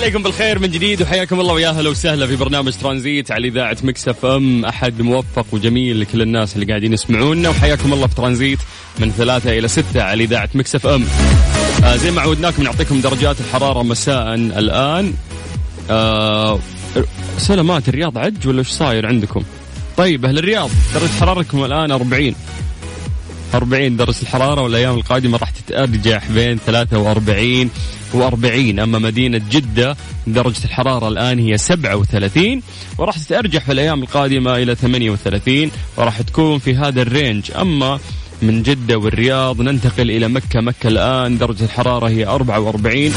عليكم 0.00 0.22
بالخير 0.22 0.58
من 0.58 0.70
جديد 0.70 1.02
وحياكم 1.02 1.40
الله 1.40 1.54
ويا 1.54 1.68
أهلا 1.68 1.90
وسهلا 1.90 2.26
في 2.26 2.36
برنامج 2.36 2.72
ترانزيت 2.72 3.30
على 3.30 3.48
إذاعة 3.48 3.76
Mix 3.82 4.08
FM. 4.08 4.64
أحد 4.64 5.02
موفق 5.02 5.46
وجميل 5.52 6.00
لكل 6.00 6.22
الناس 6.22 6.54
اللي 6.54 6.66
قاعدين 6.66 6.92
يسمعونا 6.92 7.48
وحياكم 7.48 7.92
الله 7.92 8.06
في 8.06 8.14
ترانزيت 8.14 8.58
من 8.98 9.10
ثلاثة 9.10 9.58
إلى 9.58 9.68
ستة 9.68 10.02
على 10.02 10.24
إذاعة 10.24 10.48
Mix 10.54 10.74
FM. 10.74 11.04
آه 11.84 11.96
زي 11.96 12.10
ما 12.10 12.20
عودناكم 12.20 12.62
نعطيكم 12.62 13.00
درجات 13.00 13.40
الحرارة 13.40 13.82
مساء 13.82 14.34
الآن. 14.34 15.14
آه 15.90 16.58
سلامات 17.38 17.88
الرياض 17.88 18.18
عج 18.18 18.48
ولا 18.48 18.58
إيش 18.58 18.68
صاير 18.68 19.06
عندكم؟ 19.06 19.42
طيب 19.96 20.24
أهل 20.24 20.38
الرياض 20.38 20.70
درجة 20.94 21.10
حرارتكم 21.20 21.64
الآن 21.64 21.90
40 21.90 22.34
40 23.54 23.96
درجة 23.96 24.22
الحرارة 24.22 24.62
والأيام 24.62 24.94
القادمة 24.94 25.38
راح 25.38 25.50
تتأرجح 25.50 26.30
بين 26.30 26.58
43 26.66 27.70
و40 28.14 28.78
أما 28.78 28.98
مدينة 28.98 29.40
جدة 29.50 29.96
درجة 30.26 30.64
الحرارة 30.64 31.08
الآن 31.08 31.38
هي 31.38 31.58
37 31.58 32.62
وراح 32.98 33.18
تتأرجح 33.18 33.64
في 33.64 33.72
الأيام 33.72 34.02
القادمة 34.02 34.56
إلى 34.56 34.74
38 34.74 35.70
وراح 35.96 36.22
تكون 36.22 36.58
في 36.58 36.76
هذا 36.76 37.02
الرينج. 37.02 37.50
أما 37.60 37.98
من 38.42 38.62
جدة 38.62 38.98
والرياض 38.98 39.60
ننتقل 39.60 40.10
إلى 40.10 40.28
مكة. 40.28 40.60
مكة 40.60 40.88
الآن 40.88 41.38
درجة 41.38 41.64
الحرارة 41.64 42.08
هي 42.08 42.26
44 42.26 43.12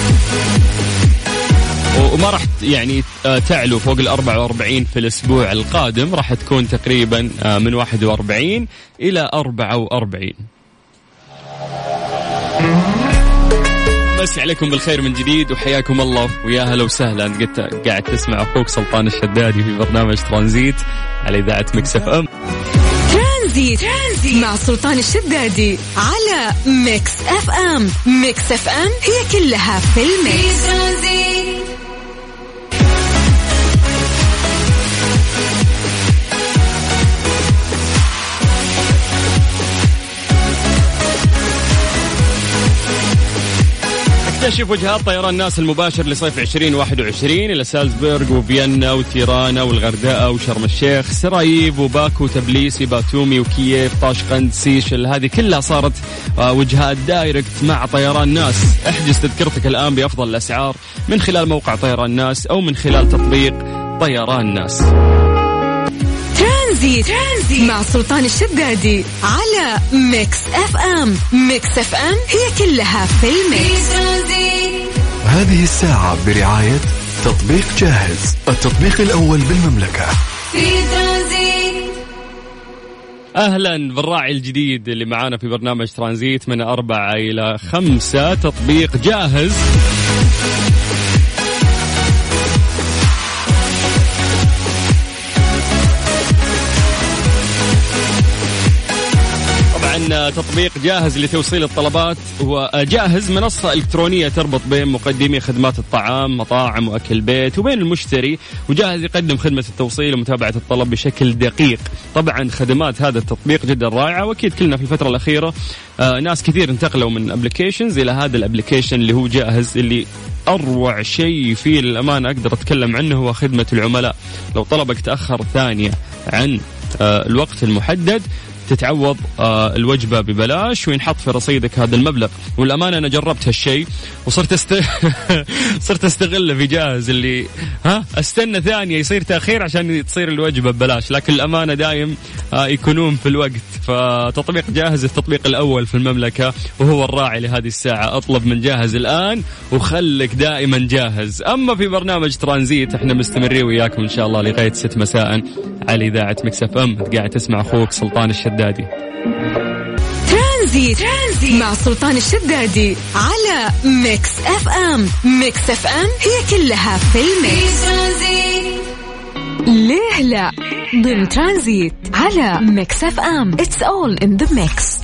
وما 2.13 2.29
راح 2.29 2.41
يعني 2.63 3.03
آه، 3.25 3.39
تعلو 3.39 3.79
فوق 3.79 3.99
ال 3.99 4.07
44 4.07 4.83
في 4.83 4.99
الأسبوع 4.99 5.51
القادم. 5.51 6.15
راح 6.15 6.33
تكون 6.33 6.67
تقريبا 6.67 7.29
آه، 7.43 7.59
من 7.59 7.73
41 7.73 8.67
إلى 8.99 9.29
44 9.33 10.33
مسي 14.23 14.41
عليكم 14.41 14.69
بالخير 14.69 15.01
من 15.01 15.13
جديد 15.13 15.51
وحياكم 15.51 16.01
الله 16.01 16.29
ويا 16.45 16.63
هلا 16.63 16.83
وسهلا. 16.83 17.23
قد 17.23 17.87
قاعد 17.87 18.03
تسمع 18.03 18.41
أخوك 18.41 18.67
سلطان 18.67 19.07
الشدادي 19.07 19.63
في 19.63 19.77
برنامج 19.77 20.17
ترانزيت 20.17 20.75
على 21.23 21.39
إذاعة 21.39 21.65
Mix 21.75 21.95
FM. 21.95 22.27
ترانزيت, 23.11 23.79
ترانزيت 23.79 24.43
مع 24.43 24.55
سلطان 24.55 24.99
الشدادي 24.99 25.77
على 25.97 26.51
Mix 26.65 27.11
FM. 27.27 27.89
Mix 28.05 28.51
FM 28.51 28.89
هي 29.01 29.39
كلها 29.39 29.79
في 29.79 30.01
ال 30.01 30.17
mix 30.17 30.65
في 30.65 31.72
اكتشف 44.43 44.69
وجهات 44.69 45.01
طيران 45.01 45.37
ناس 45.37 45.59
المباشرة 45.59 46.05
لصيف 46.05 46.39
2021 46.39 47.31
إلى 47.31 47.63
سالزبورغ 47.63 48.33
وفيينا 48.33 48.91
وتيرانا 48.91 49.63
والغردقة 49.63 50.29
وشرم 50.29 50.63
الشيخ 50.63 51.11
سراييفو 51.11 51.79
وباكو 51.79 52.27
تبليسي 52.27 52.85
باتومي 52.85 53.39
وكييف 53.39 54.01
طاشقند 54.01 54.53
سيشل 54.53 55.07
هذه 55.07 55.27
كلها 55.27 55.59
صارت 55.59 55.93
آه، 56.37 56.53
وجهات 56.53 56.97
direct 56.97 57.63
مع 57.63 57.85
طيران 57.85 58.33
ناس 58.33 58.65
احجز 58.87 59.19
تذكرتك 59.19 59.67
الآن 59.67 59.95
بأفضل 59.95 60.29
الأسعار 60.29 60.75
من 61.09 61.21
خلال 61.21 61.49
موقع 61.49 61.75
طيران 61.75 62.11
ناس 62.11 62.47
أو 62.47 62.61
من 62.61 62.75
خلال 62.75 63.09
تطبيق 63.09 63.53
طيران 63.99 64.53
ناس 64.53 64.83
ترانزيت, 66.73 67.07
ترانزيت. 67.07 67.69
مع 67.69 67.83
سلطان 67.83 68.25
الشدادي 68.25 69.03
على 69.23 69.79
Mix 69.91 70.37
FM. 70.47 71.17
Mix 71.33 71.77
FM 71.77 72.15
هي 72.29 72.57
كلها 72.65 73.05
في 73.05 73.27
ال 73.27 73.40
mix. 73.40 73.89
هذه 75.25 75.63
الساعة 75.63 76.17
برعاية 76.25 76.79
تطبيق 77.25 77.65
جاهز 77.77 78.35
التطبيق 78.47 79.01
الأول 79.01 79.39
بالمملكة. 79.39 80.05
في 80.51 80.65
ترانزيت 80.91 81.93
أهلا 83.35 83.93
بالراعي 83.95 84.31
الجديد 84.31 84.89
اللي 84.89 85.05
معانا 85.05 85.37
في 85.37 85.47
برنامج 85.47 85.87
ترانزيت 85.87 86.49
من 86.49 86.61
أربعة 86.61 87.13
إلى 87.13 87.57
خمسة 87.57 88.33
تطبيق 88.33 88.97
جاهز. 88.97 89.53
تطبيق 100.29 100.71
جاهز 100.83 101.17
لتوصيل 101.17 101.63
الطلبات. 101.63 102.17
وجاهز 102.41 103.31
منصة 103.31 103.73
إلكترونية 103.73 104.27
تربط 104.27 104.61
بين 104.69 104.87
مقدمي 104.87 105.39
خدمات 105.39 105.79
الطعام 105.79 106.37
مطاعم 106.37 106.87
وأكل 106.87 107.21
بيت 107.21 107.59
وبين 107.59 107.79
المشتري 107.79 108.39
وجاهز 108.69 109.03
يقدم 109.03 109.37
خدمة 109.37 109.63
التوصيل 109.69 110.13
ومتابعة 110.13 110.53
الطلب 110.55 110.89
بشكل 110.89 111.33
دقيق. 111.33 111.79
طبعا 112.15 112.49
خدمات 112.49 113.01
هذا 113.01 113.19
التطبيق 113.19 113.65
جدا 113.65 113.87
رائعة 113.87 114.25
وأكيد 114.25 114.53
كلنا 114.53 114.77
في 114.77 114.83
الفترة 114.83 115.09
الأخيرة 115.09 115.53
آه 115.99 116.19
ناس 116.19 116.43
كثير 116.43 116.69
انتقلوا 116.69 117.09
من 117.09 117.31
applications 117.31 117.97
إلى 117.99 118.11
هذا 118.11 118.37
ال 118.37 118.42
application 118.42 118.95
اللي 118.95 119.13
هو 119.13 119.27
جاهز 119.27 119.77
اللي 119.77 120.05
أروع 120.47 121.01
شيء 121.01 121.55
فيه 121.55 121.81
للامانه 121.81 122.29
أقدر 122.29 122.53
أتكلم 122.53 122.95
عنه 122.95 123.15
هو 123.15 123.33
خدمة 123.33 123.65
العملاء. 123.73 124.15
لو 124.55 124.63
طلبك 124.63 125.01
تأخر 125.01 125.41
ثانية 125.53 125.91
عن 126.27 126.59
آه، 127.01 127.25
الوقت 127.27 127.63
المحدد 127.63 128.21
تتعوض 128.69 129.17
آه، 129.39 129.75
الوجبة 129.75 130.21
ببلاش 130.21 130.87
وينحط 130.87 131.15
في 131.15 131.31
رصيدك 131.31 131.79
هذا 131.79 131.95
المبلغ. 131.95 132.27
والأمانة 132.57 132.97
أنا 132.97 133.07
جربت 133.07 133.47
هالشيء 133.47 133.87
وصرت 134.25 134.53
أست... 134.53 134.81
صرت 135.87 136.05
استغله 136.05 136.53
في 136.53 136.67
جاهز 136.67 137.09
اللي 137.09 137.47
ها 137.85 138.05
أستنى 138.15 138.61
ثانية 138.61 138.97
يصير 138.97 139.21
تأخير 139.21 139.63
عشان 139.63 140.05
تصير 140.05 140.27
الوجبة 140.27 140.71
ببلاش. 140.71 141.11
لكن 141.11 141.33
الأمانة 141.33 141.73
دايم 141.73 142.17
آه، 142.53 142.67
يكونون 142.67 143.15
في 143.15 143.29
الوقت. 143.29 143.51
فتطبيق 143.87 144.71
جاهز 144.71 145.03
التطبيق 145.03 145.47
الأول 145.47 145.85
في 145.85 145.95
المملكة 145.95 146.53
وهو 146.79 147.05
الراعي 147.05 147.39
لهذه 147.39 147.67
الساعة. 147.67 148.17
أطلب 148.17 148.45
من 148.45 148.61
جاهز 148.61 148.95
الآن 148.95 149.43
وخلك 149.71 150.35
دائما 150.35 150.77
جاهز. 150.77 151.41
أما 151.41 151.75
في 151.75 151.87
برنامج 151.87 152.35
ترانزيت 152.35 152.95
إحنا 152.95 153.13
مستمرين 153.13 153.63
وياكم 153.63 154.01
إن 154.01 154.09
شاء 154.09 154.27
الله 154.27 154.41
لغاية 154.41 154.73
6 154.73 154.99
مساء 154.99 155.41
على 155.89 156.07
إذاعة 156.07 156.35
Mix 156.43 156.77
FM. 156.77 157.03
قاعد 157.03 157.29
تسمع 157.29 157.61
أخوك 157.61 157.91
سلطان 157.91 158.29
الشدادي. 158.53 158.85
ترانزيت, 160.29 160.97
ترانزيت 160.97 161.61
مع 161.61 161.73
سلطان 161.73 162.17
الشدادي 162.17 162.95
على 163.15 163.69
Mix 163.85 164.39
FM. 164.39 165.07
Mix 165.39 165.69
FM 165.69 166.07
هي 166.21 166.57
كلها 166.57 166.97
في 166.97 167.19
ال 167.19 167.32
mix. 167.32 167.83
ليه 169.67 170.23
لا؟ 170.23 170.51
ضمن 170.95 171.29
ترانزيت 171.29 171.93
على 172.13 172.65
Mix 172.65 173.03
FM. 173.03 173.53
It's 173.53 173.83
all 173.83 174.17
in 174.17 174.37
the 174.37 174.53
mix 174.53 175.03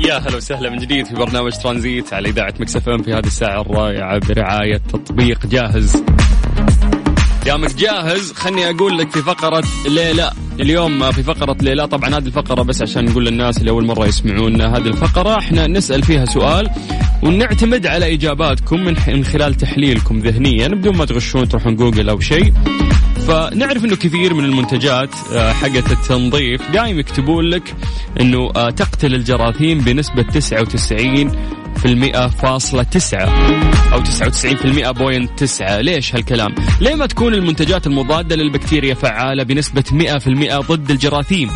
يا 0.00 0.18
هلا 0.18 0.36
وسهلا 0.36 0.70
من 0.70 0.78
جديد 0.78 1.06
في 1.06 1.14
برنامج 1.14 1.52
ترانزيت 1.52 2.12
على 2.12 2.28
إذاعة 2.28 2.54
Mix 2.60 2.88
FM 2.88 3.02
في 3.02 3.12
هذه 3.12 3.26
الساعة 3.26 3.60
الرائعة 3.60 4.18
برعاية 4.28 4.76
تطبيق 4.76 5.46
جاهز. 5.46 6.02
دامك 7.44 7.74
جاهز 7.74 8.32
خلني 8.32 8.70
أقول 8.70 8.98
لك 8.98 9.10
في 9.10 9.22
فقرة 9.22 9.64
ليلى. 9.88 10.30
اليوم 10.60 11.12
في 11.12 11.22
فقرة 11.22 11.56
ليلى 11.62 11.88
طبعا 11.88 12.08
هذه 12.08 12.26
الفقرة 12.26 12.62
بس 12.62 12.82
عشان 12.82 13.04
نقول 13.04 13.24
للناس 13.26 13.58
اللي 13.58 13.70
أول 13.70 13.86
مرة 13.86 14.06
يسمعونا 14.06 14.76
هذه 14.76 14.86
الفقرة 14.86 15.38
إحنا 15.38 15.66
نسأل 15.66 16.02
فيها 16.02 16.24
سؤال 16.24 16.70
ونعتمد 17.22 17.86
على 17.86 18.14
إجاباتكم 18.14 18.84
من 19.08 19.24
خلال 19.24 19.54
تحليلكم 19.54 20.18
ذهنيا 20.18 20.68
بدون 20.68 20.96
ما 20.96 21.04
تغشون 21.04 21.48
تروحون 21.48 21.76
جوجل 21.76 22.08
أو 22.08 22.20
شيء. 22.20 22.52
فنعرف 23.28 23.84
إنه 23.84 23.96
كثير 23.96 24.34
من 24.34 24.44
المنتجات 24.44 25.14
آه، 25.32 25.52
حقت 25.52 25.92
التنظيف 25.92 26.70
دائما 26.70 27.00
يكتبون 27.00 27.44
لك 27.44 27.74
إنه 28.20 28.50
آه، 28.56 28.70
تقتل 28.70 29.14
الجراثيم 29.14 29.78
بنسبة 29.78 30.22
99 30.22 31.30
في 31.76 31.84
المئة 31.84 32.26
فاصلة 32.26 32.82
تسعة 32.82 33.28
أو 33.92 34.00
تسعة 34.00 34.26
وتسعين 34.26 34.56
في 34.56 34.64
المئة 34.64 34.90
بوينت 34.90 35.38
تسعة. 35.38 35.80
ليش 35.80 36.14
هالكلام؟ 36.14 36.54
ليه 36.80 36.94
ما 36.94 37.06
تكون 37.06 37.34
المنتجات 37.34 37.86
المضادة 37.86 38.36
للبكتيريا 38.36 38.94
فعالة 38.94 39.42
بنسبة 39.42 39.84
مئة 39.92 40.18
في 40.18 40.26
المئة 40.26 40.58
ضد 40.58 40.90
الجراثيم؟ 40.90 41.50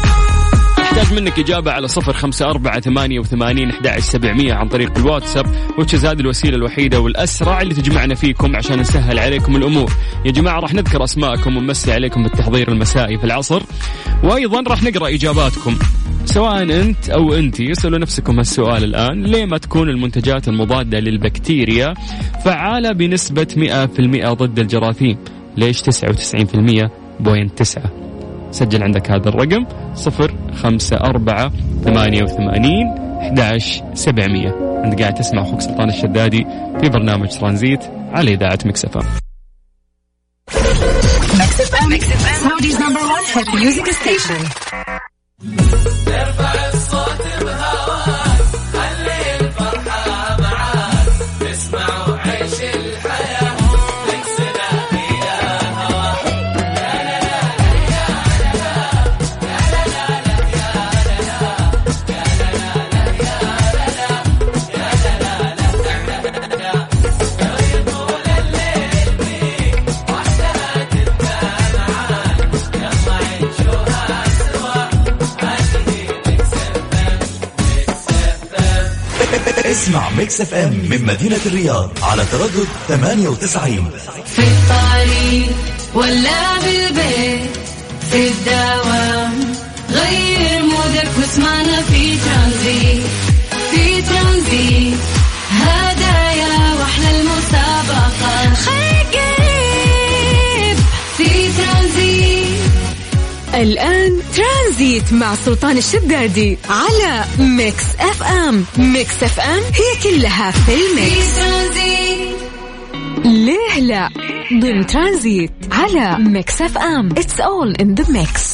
احتاج 0.97 1.19
منك 1.19 1.39
إجابة 1.39 1.73
على 1.73 1.89
صفر 1.89 2.13
خمسة 2.13 2.51
أربعة 2.51 2.81
ثمانية 2.81 3.21
وثمانين 3.21 3.71
أحد 3.71 3.99
سبعمية 3.99 4.55
عن 4.55 4.69
طريق 4.69 4.99
الواتساب 4.99 5.47
وتش 5.79 5.95
هذه 5.95 6.21
الوسيلة 6.21 6.57
الوحيدة 6.57 7.01
والأسرع 7.01 7.61
اللي 7.61 7.75
تجمعنا 7.75 8.15
فيكم 8.15 8.57
عشان 8.57 8.81
نسهل 8.81 9.19
عليكم 9.19 9.57
الأمور. 9.57 9.93
يا 10.25 10.31
جماعة 10.31 10.61
راح 10.61 10.75
نذكر 10.75 11.05
أسماءكم 11.05 11.57
ونمسي 11.57 11.93
عليكم 11.93 12.23
بالتحضير 12.23 12.73
المسائي 12.73 13.19
في 13.19 13.25
العصر 13.25 13.63
وأيضا 14.25 14.63
راح 14.71 14.83
نقرأ 14.83 15.09
إجاباتكم. 15.09 15.79
سواء 16.25 16.63
أنت 16.63 17.11
أو 17.11 17.35
أنت 17.35 17.61
اسألوا 17.61 17.99
نفسكم 17.99 18.39
هالسؤال 18.39 18.85
الآن. 18.85 19.23
ليه 19.23 19.45
ما 19.45 19.59
تكون 19.59 19.89
المنتجات 19.89 20.49
المضادة 20.49 21.01
للبكتيريا 21.01 21.95
فعالة 22.45 22.93
بنسبة 22.93 23.47
100% 23.57 24.33
ضد 24.33 24.59
الجراثيم؟ 24.59 25.19
ليش 25.57 25.83
99% 25.83 26.91
بوينت 27.21 27.59
تسعة. 27.59 28.06
سجل 28.57 28.83
عندك 28.83 29.11
هذا 29.11 29.29
الرقم 29.29 29.67
صفر 29.95 30.35
خمسة 30.55 30.97
أربعة 30.97 31.53
ثمانية 31.85 32.23
وثمانين 32.23 32.87
أحد 33.21 33.59
سبعمية 33.95 34.81
أنت 34.85 35.01
قاعد 35.01 35.15
تسمع 35.15 35.43
أخوك 35.43 35.61
سلطان 35.61 35.89
الشدادي 35.89 36.47
في 36.81 36.89
برنامج 36.89 37.29
ترانزيت 37.29 37.85
على 38.13 38.35
إذاعة 38.35 38.59
مكسفة 38.65 39.01
Saudi's 42.47 42.79
number 42.79 43.01
one 43.01 43.25
music 43.57 43.87
station. 44.01 44.41
Mix 80.39 80.53
FM 80.53 80.73
من 80.91 81.05
مدينة 81.05 81.41
الرياض 81.47 81.91
على 82.03 82.25
تردد 82.33 82.69
98 82.89 83.91
في 84.27 84.43
الطريق 84.43 85.57
ولا 85.95 86.59
بالبيت 86.59 87.51
في 88.11 88.29
الدوام 88.29 89.55
غير 89.91 90.63
مودك 90.63 91.09
واسمعنا 91.19 91.83
في 91.83 92.17
ترانزيت 92.17 93.03
في 93.71 94.03
ترانزيت. 94.03 94.99
هدايا 95.51 96.75
وأحلى 96.79 97.21
المسابقة. 97.21 98.55
خليك 98.55 98.86
الآن 103.57 104.21
ترانزيت 104.37 105.13
مع 105.13 105.35
سلطان 105.35 105.77
الشدادي 105.79 106.59
على 106.69 107.25
Mix 107.39 107.85
FM. 108.01 108.65
Mix 108.79 109.23
FM 109.23 109.63
هي 109.63 110.03
كلها 110.03 110.51
في 110.51 110.73
ال 110.75 110.88
mix. 110.88 111.39
ليه 113.25 113.81
لا؟ 113.81 114.09
ضمن 114.53 114.87
ترانزيت 114.87 115.51
على 115.73 116.19
Mix 116.19 116.63
FM. 116.63 117.09
It's 117.15 117.41
all 117.41 117.83
in 117.83 117.95
the 118.03 118.13
mix. 118.13 118.46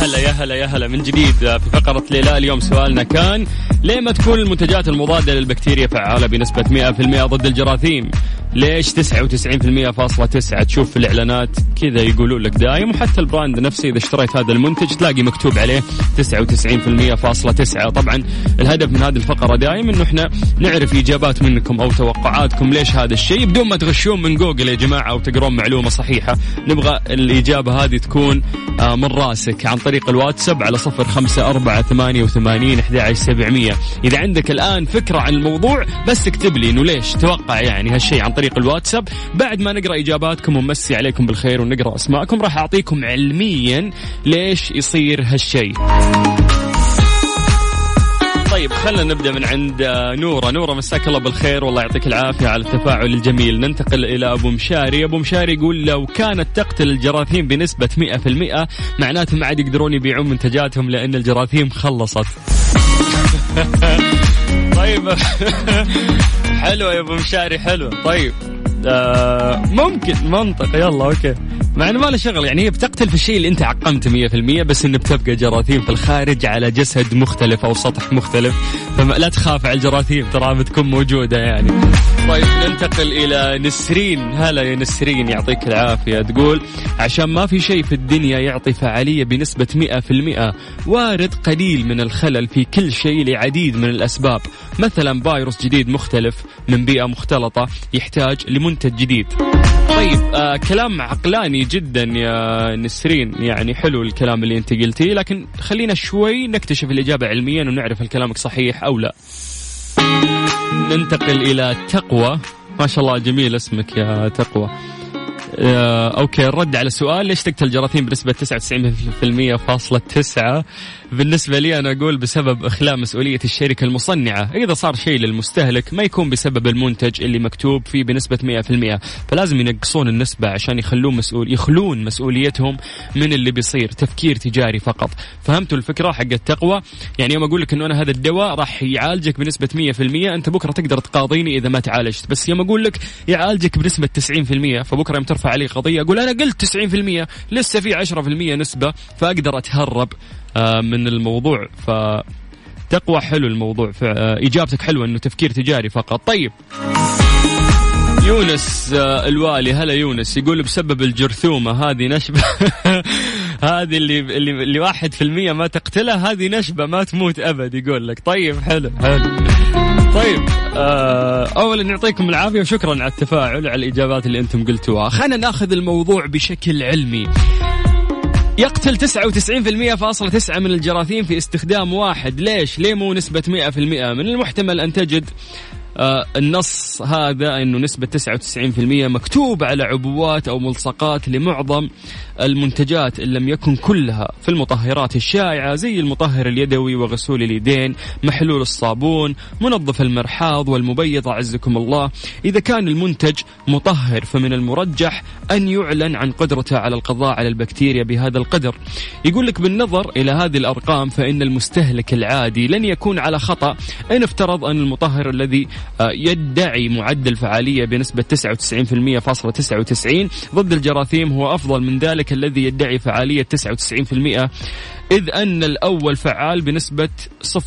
هلا 0.00 0.18
يا 0.18 0.30
هلا 0.30 0.54
يا 0.54 0.66
هلا. 0.66 0.88
من 0.88 1.02
جديد 1.02 1.32
في 1.34 1.58
فقرة 1.72 2.04
ليلى 2.10 2.38
اليوم 2.38 2.60
سؤالنا 2.60 3.02
كان 3.02 3.46
ليه 3.82 4.00
ما 4.00 4.12
تكون 4.12 4.38
المنتجات 4.38 4.88
المضادة 4.88 5.34
للبكتيريا 5.34 5.86
فعالة 5.86 6.26
بنسبة 6.26 6.62
100% 6.62 7.26
ضد 7.26 7.46
الجراثيم؟ 7.46 8.10
ليش 8.54 8.90
99% 8.90 9.90
فاصلة 9.90 10.26
تسعة؟ 10.26 10.64
تشوف 10.64 10.90
في 10.90 10.96
الإعلانات 10.96 11.48
كذا 11.82 12.02
يقولوا 12.02 12.38
لك 12.38 12.54
دايم 12.56 12.90
وحتى 12.90 13.20
البراند 13.20 13.60
نفسه 13.60 13.88
إذا 13.88 13.98
اشتريت 13.98 14.36
هذا 14.36 14.52
المنتج 14.52 14.86
تلاقي 14.96 15.22
مكتوب 15.22 15.58
عليه 15.58 15.80
99% 15.80 17.14
فاصلة 17.14 17.52
تسعة. 17.52 17.90
طبعا 17.90 18.22
الهدف 18.60 18.88
من 18.88 19.02
هذه 19.02 19.16
الفقرة 19.16 19.56
دايم 19.56 19.88
إنه 19.88 20.02
إحنا 20.02 20.30
نعرف 20.58 20.94
إجابات 20.96 21.42
منكم 21.42 21.80
أو 21.80 21.90
توقعاتكم 21.90 22.70
ليش 22.70 22.90
هذا 22.96 23.14
الشيء؟ 23.14 23.44
بدون 23.44 23.68
ما 23.68 23.76
تغشون 23.76 24.22
من 24.22 24.34
جوجل 24.34 24.68
يا 24.68 24.74
جماعة 24.74 25.10
أو 25.10 25.18
تقرون 25.18 25.56
معلومة 25.56 25.88
صحيحة 25.88 26.38
نبغى 26.68 27.00
الإجابة 27.10 27.84
هذه 27.84 27.96
تكون 27.96 28.42
آه، 28.80 28.96
من 28.96 29.04
راسك 29.04 29.66
عن 29.66 29.76
طريق 29.76 29.87
الواتساب 29.88 30.62
على 30.62 30.78
صفر 30.78 31.04
خمسة 31.04 31.50
أربعة 31.50 31.82
ثمانية 31.82 32.22
وثمانين 32.22 32.78
أحد 32.78 33.12
سبعمية. 33.12 33.72
إذا 34.04 34.18
عندك 34.18 34.50
الآن 34.50 34.84
فكرة 34.84 35.18
عن 35.18 35.34
الموضوع 35.34 35.84
بس 36.08 36.28
اكتب 36.28 36.56
لي 36.56 36.70
إنه 36.70 36.84
ليش 36.84 37.12
توقع 37.12 37.60
يعني 37.60 37.90
هالشيء 37.90 38.24
عن 38.24 38.32
طريق 38.32 38.58
الواتساب. 38.58 39.08
بعد 39.34 39.60
ما 39.60 39.72
نقرأ 39.72 40.00
إجاباتكم 40.00 40.56
ونمسي 40.56 40.96
عليكم 40.96 41.26
بالخير 41.26 41.60
ونقرأ 41.60 41.94
أسماءكم 41.94 42.42
راح 42.42 42.58
أعطيكم 42.58 43.04
علميا 43.04 43.90
ليش 44.26 44.70
يصير 44.70 45.22
هالشيء. 45.22 45.72
طيب 48.58 48.72
خلينا 48.72 49.04
نبدأ 49.04 49.32
من 49.32 49.44
عند 49.44 49.82
آه، 49.82 50.14
نورة. 50.14 50.50
نورة 50.50 50.74
مساك 50.74 51.08
الله 51.08 51.18
بالخير 51.18 51.64
والله 51.64 51.82
يعطيك 51.82 52.06
العافية 52.06 52.48
على 52.48 52.62
التفاعل 52.62 53.06
الجميل. 53.06 53.60
ننتقل 53.60 54.04
إلى 54.04 54.32
أبو 54.32 54.50
مشاري. 54.50 55.04
أبو 55.04 55.18
مشاري 55.18 55.54
يقول 55.54 55.84
لو 55.84 56.06
كانت 56.06 56.46
تقتل 56.54 56.88
الجراثيم 56.88 57.46
بنسبة 57.46 57.88
100% 57.96 58.66
معناته 58.98 59.36
ما 59.36 59.46
عاد 59.46 59.60
يقدرون 59.60 59.94
يبيعون 59.94 60.26
منتجاتهم 60.26 60.90
لأن 60.90 61.14
الجراثيم 61.14 61.70
خلصت. 61.70 62.26
طيب. 64.76 65.08
حلو 66.62 66.90
يا 66.90 67.00
أبو 67.00 67.14
مشاري 67.14 67.58
حلو 67.58 67.90
طيب. 68.04 68.32
آه 68.86 69.62
ممكن 69.66 70.30
منطق. 70.30 70.74
يلا 70.74 71.04
okay. 71.04 71.34
مع 71.76 71.90
إنه 71.90 71.98
ما 71.98 72.06
له 72.06 72.16
شغل 72.16 72.44
يعني 72.44 72.62
هي 72.62 72.70
بتقتل 72.70 73.08
في 73.08 73.14
الشيء 73.14 73.36
اللي 73.36 73.48
أنت 73.48 73.62
عقمته 73.62 74.10
100% 74.10 74.62
بس 74.62 74.84
إنه 74.84 74.98
بتبقى 74.98 75.36
جراثيم 75.36 75.80
في 75.80 75.88
الخارج 75.90 76.46
على 76.46 76.70
جسد 76.70 77.14
مختلف 77.14 77.64
أو 77.64 77.74
سطح 77.74 78.12
مختلف. 78.12 78.54
فلا 78.98 79.28
تخاف 79.28 79.66
على 79.66 79.74
الجراثيم 79.74 80.26
ترى 80.32 80.54
بتكون 80.54 80.90
موجودة 80.90 81.38
يعني. 81.38 81.70
طيب 82.28 82.44
ننتقل 82.66 83.12
إلى 83.12 83.58
نسرين. 83.58 84.18
هلا 84.32 84.62
يا 84.62 84.76
نسرين 84.76 85.28
يعطيك 85.28 85.68
العافية. 85.68 86.22
تقول 86.22 86.62
عشان 86.98 87.24
ما 87.24 87.46
في 87.46 87.60
شيء 87.60 87.82
في 87.82 87.94
الدنيا 87.94 88.38
يعطي 88.38 88.72
فعالية 88.72 89.24
بنسبة 89.24 89.66
100% 89.74 90.54
وارد 90.86 91.34
قليل 91.34 91.86
من 91.88 92.00
الخلل 92.00 92.48
في 92.48 92.64
كل 92.64 92.92
شيء 92.92 93.24
لعديد 93.24 93.76
من 93.76 93.88
الأسباب. 93.88 94.40
مثلا 94.78 95.22
فيروس 95.22 95.62
جديد 95.62 95.88
مختلف 95.88 96.36
من 96.68 96.84
بيئة 96.84 97.04
مختلطة 97.04 97.66
يحتاج 97.94 98.38
لمنتج 98.48 98.96
جديد. 98.96 99.26
طيب 99.88 100.20
آه 100.34 100.56
كلام 100.56 101.00
عقلاني 101.00 101.64
جدا 101.68 102.02
يا 102.02 102.76
نسرين. 102.76 103.34
يعني 103.40 103.74
حلو 103.74 104.02
الكلام 104.02 104.42
اللي 104.44 104.58
أنت 104.58 104.72
قلتيه 104.72 105.14
لكن 105.14 105.46
خلينا 105.60 105.94
شوي 105.94 106.46
نكتشف 106.46 106.90
الإجابة 106.90 107.26
علميا 107.26 107.62
ونعرف 107.62 108.02
هل 108.02 108.08
كلامك 108.08 108.38
صحيح 108.38 108.84
أو 108.84 108.98
لا. 108.98 109.14
ننتقل 110.90 111.42
إلى 111.42 111.76
تقوى. 111.88 112.38
ما 112.80 112.86
شاء 112.86 113.04
الله 113.04 113.18
جميل 113.18 113.54
اسمك 113.54 113.96
يا 113.96 114.28
تقوى. 114.28 114.70
أوكي 115.58 116.46
الرد 116.46 116.76
على 116.76 116.86
السؤال 116.86 117.26
ليش 117.26 117.42
تقتل 117.42 117.64
الجراثيم 117.64 118.06
بنسبة 118.06 118.32
99% 118.32 119.56
فاصلة 119.56 119.98
تسعة؟ 119.98 120.64
بالنسبة 121.12 121.58
لي 121.58 121.78
أنا 121.78 121.92
أقول 121.92 122.16
بسبب 122.16 122.64
إخلاء 122.64 122.96
مسؤولية 122.96 123.38
الشركة 123.44 123.84
المصنعة. 123.84 124.50
إذا 124.54 124.74
صار 124.74 124.94
شيء 124.94 125.18
للمستهلك 125.18 125.94
ما 125.94 126.02
يكون 126.02 126.30
بسبب 126.30 126.66
المنتج 126.66 127.22
اللي 127.22 127.38
مكتوب 127.38 127.86
فيه 127.86 128.04
بنسبة 128.04 128.38
100% 128.42 128.98
فلازم 129.28 129.60
ينقصون 129.60 130.08
النسبة 130.08 130.48
عشان 130.48 130.78
يخلون 130.78 131.16
مسؤول 131.16 131.52
يخلون 131.52 132.04
مسؤوليتهم 132.04 132.76
من 133.16 133.32
اللي 133.32 133.50
بيصير 133.50 133.88
تفكير 133.88 134.36
تجاري 134.36 134.78
فقط. 134.78 135.10
فهمتوا 135.42 135.78
الفكرة 135.78 136.12
حق 136.12 136.32
التقوى؟ 136.32 136.80
يعني 137.18 137.34
يوم 137.34 137.44
أقول 137.44 137.60
لك 137.60 137.72
إنه 137.72 137.86
أنا 137.86 138.02
هذا 138.02 138.10
الدواء 138.10 138.54
راح 138.54 138.82
يعالجك 138.82 139.40
بنسبة 139.40 139.68
100% 139.74 140.00
أنت 140.34 140.50
بكرة 140.50 140.72
تقدر 140.72 140.98
تقاضيني 140.98 141.56
إذا 141.56 141.68
ما 141.68 141.80
تعالجت. 141.80 142.30
بس 142.30 142.48
يوم 142.48 142.60
أقول 142.60 142.84
لك 142.84 142.98
يعالجك 143.28 143.78
بنسبة 143.78 144.08
90% 144.18 144.82
فبكرة 144.82 145.14
يوم 145.14 145.24
ترفع 145.38 145.50
علي 145.50 145.66
قضية. 145.66 146.02
أقول 146.02 146.18
أنا 146.18 146.44
قلت 146.44 146.64
90% 146.64 147.26
لسه 147.52 147.80
في 147.80 147.94
10% 147.94 148.56
نسبة 148.56 148.92
فأقدر 149.18 149.58
أتهرب 149.58 150.12
آه، 150.56 150.80
من 150.80 151.08
الموضوع. 151.08 151.68
ف 151.86 151.90
تقوى 152.90 153.20
حلو 153.20 153.46
الموضوع. 153.46 153.92
آه، 154.02 154.38
إجابتك 154.38 154.82
حلوة 154.82 155.04
إنه 155.04 155.18
تفكير 155.18 155.50
تجاري 155.50 155.88
فقط. 155.88 156.20
طيب. 156.26 156.52
يونس 158.26 158.92
آه، 158.92 159.28
الوالي. 159.28 159.72
هلا 159.72 159.94
يونس. 159.94 160.36
يقول 160.36 160.62
بسبب 160.62 161.02
الجرثومة 161.02 161.90
هذه 161.90 162.06
نشبة. 162.08 162.40
هذه 163.62 163.96
اللي 163.96 164.20
اللي 164.20 164.50
اللي 164.50 164.80
واحد 164.80 165.14
في 165.14 165.22
المية 165.22 165.52
ما 165.52 165.66
تقتلها 165.66 166.32
هذه 166.32 166.48
نشبة 166.48 166.86
ما 166.86 167.04
تموت 167.04 167.38
أبد 167.38 167.74
يقول 167.74 168.08
لك. 168.08 168.20
طيب 168.24 168.60
حلو 168.60 168.90
حلو. 169.02 169.97
طيب 170.14 170.48
آه، 170.76 171.46
اولا 171.46 171.82
يعطيكم 171.82 172.28
العافية 172.28 172.60
وشكرا 172.60 172.90
على 172.90 173.06
التفاعل 173.06 173.66
على 173.66 173.74
الإجابات 173.86 174.26
اللي 174.26 174.38
أنتم 174.38 174.64
قلتوها. 174.64 175.08
خلينا 175.08 175.36
نأخذ 175.36 175.72
الموضوع 175.72 176.26
بشكل 176.26 176.82
علمي. 176.82 177.26
يقتل 178.58 178.96
99% 178.96 179.94
فاصلة 179.94 180.28
تسعة 180.28 180.58
من 180.58 180.70
الجراثيم 180.70 181.24
في 181.24 181.36
استخدام 181.38 181.92
واحد. 181.92 182.40
ليش؟ 182.40 182.78
ليه 182.78 182.94
مو 182.94 183.14
نسبة 183.14 183.42
100% 183.48 183.78
من 183.78 184.26
المحتمل 184.26 184.80
أن 184.80 184.92
تجد 184.92 185.30
آه 185.96 186.24
النص 186.36 187.02
هذا 187.02 187.56
إنه 187.62 187.78
نسبة 187.78 188.06
99% 188.06 189.08
مكتوب 189.08 189.64
على 189.64 189.82
عبوات 189.82 190.48
أو 190.48 190.58
ملصقات 190.58 191.28
لمعظم 191.28 191.88
المنتجات 192.40 193.20
إن 193.20 193.28
لم 193.28 193.48
يكن 193.48 193.76
كلها 193.76 194.32
في 194.42 194.48
المطهرات 194.48 195.16
الشائعة 195.16 195.74
زي 195.74 196.00
المطهر 196.00 196.48
اليدوي 196.48 196.94
وغسول 196.94 197.42
اليدين، 197.42 197.94
محلول 198.24 198.60
الصابون، 198.60 199.34
منظف 199.60 200.02
المرحاض 200.02 200.68
والمبيض 200.68 201.28
أعزكم 201.28 201.76
الله، 201.76 202.10
إذا 202.44 202.60
كان 202.60 202.88
المنتج 202.88 203.34
مطهر 203.68 204.24
فمن 204.24 204.52
المرجح 204.52 205.22
أن 205.50 205.68
يعلن 205.68 206.16
عن 206.16 206.30
قدرته 206.30 206.78
على 206.78 206.94
القضاء 206.94 207.38
على 207.38 207.48
البكتيريا 207.48 208.02
بهذا 208.02 208.38
القدر. 208.38 208.74
يقول 209.24 209.46
لك 209.46 209.60
بالنظر 209.60 210.10
إلى 210.16 210.30
هذه 210.30 210.56
الأرقام 210.56 211.08
فإن 211.08 211.42
المستهلك 211.42 212.14
العادي 212.14 212.66
لن 212.66 212.84
يكون 212.84 213.18
على 213.18 213.38
خطأ 213.38 213.76
إن 214.10 214.22
افترض 214.22 214.64
أن 214.64 214.76
المطهر 214.76 215.30
الذي 215.30 215.68
آه، 216.00 216.10
يدعي 216.10 216.88
معدل 216.88 217.36
فعالية 217.36 217.84
بنسبة 217.84 218.22
99.99 218.22 220.28
ضد 220.54 220.72
الجراثيم 220.72 221.32
هو 221.32 221.54
أفضل 221.54 221.80
من 221.80 221.98
ذلك 221.98 222.27
الذي 222.32 222.64
يدعي 222.64 222.98
فعالية 222.98 223.42
99% 223.42 224.48
إذ 225.12 225.30
أن 225.34 225.64
الأول 225.64 226.16
فعال 226.16 226.60
بنسبة 226.60 227.08
0.99 227.44 227.58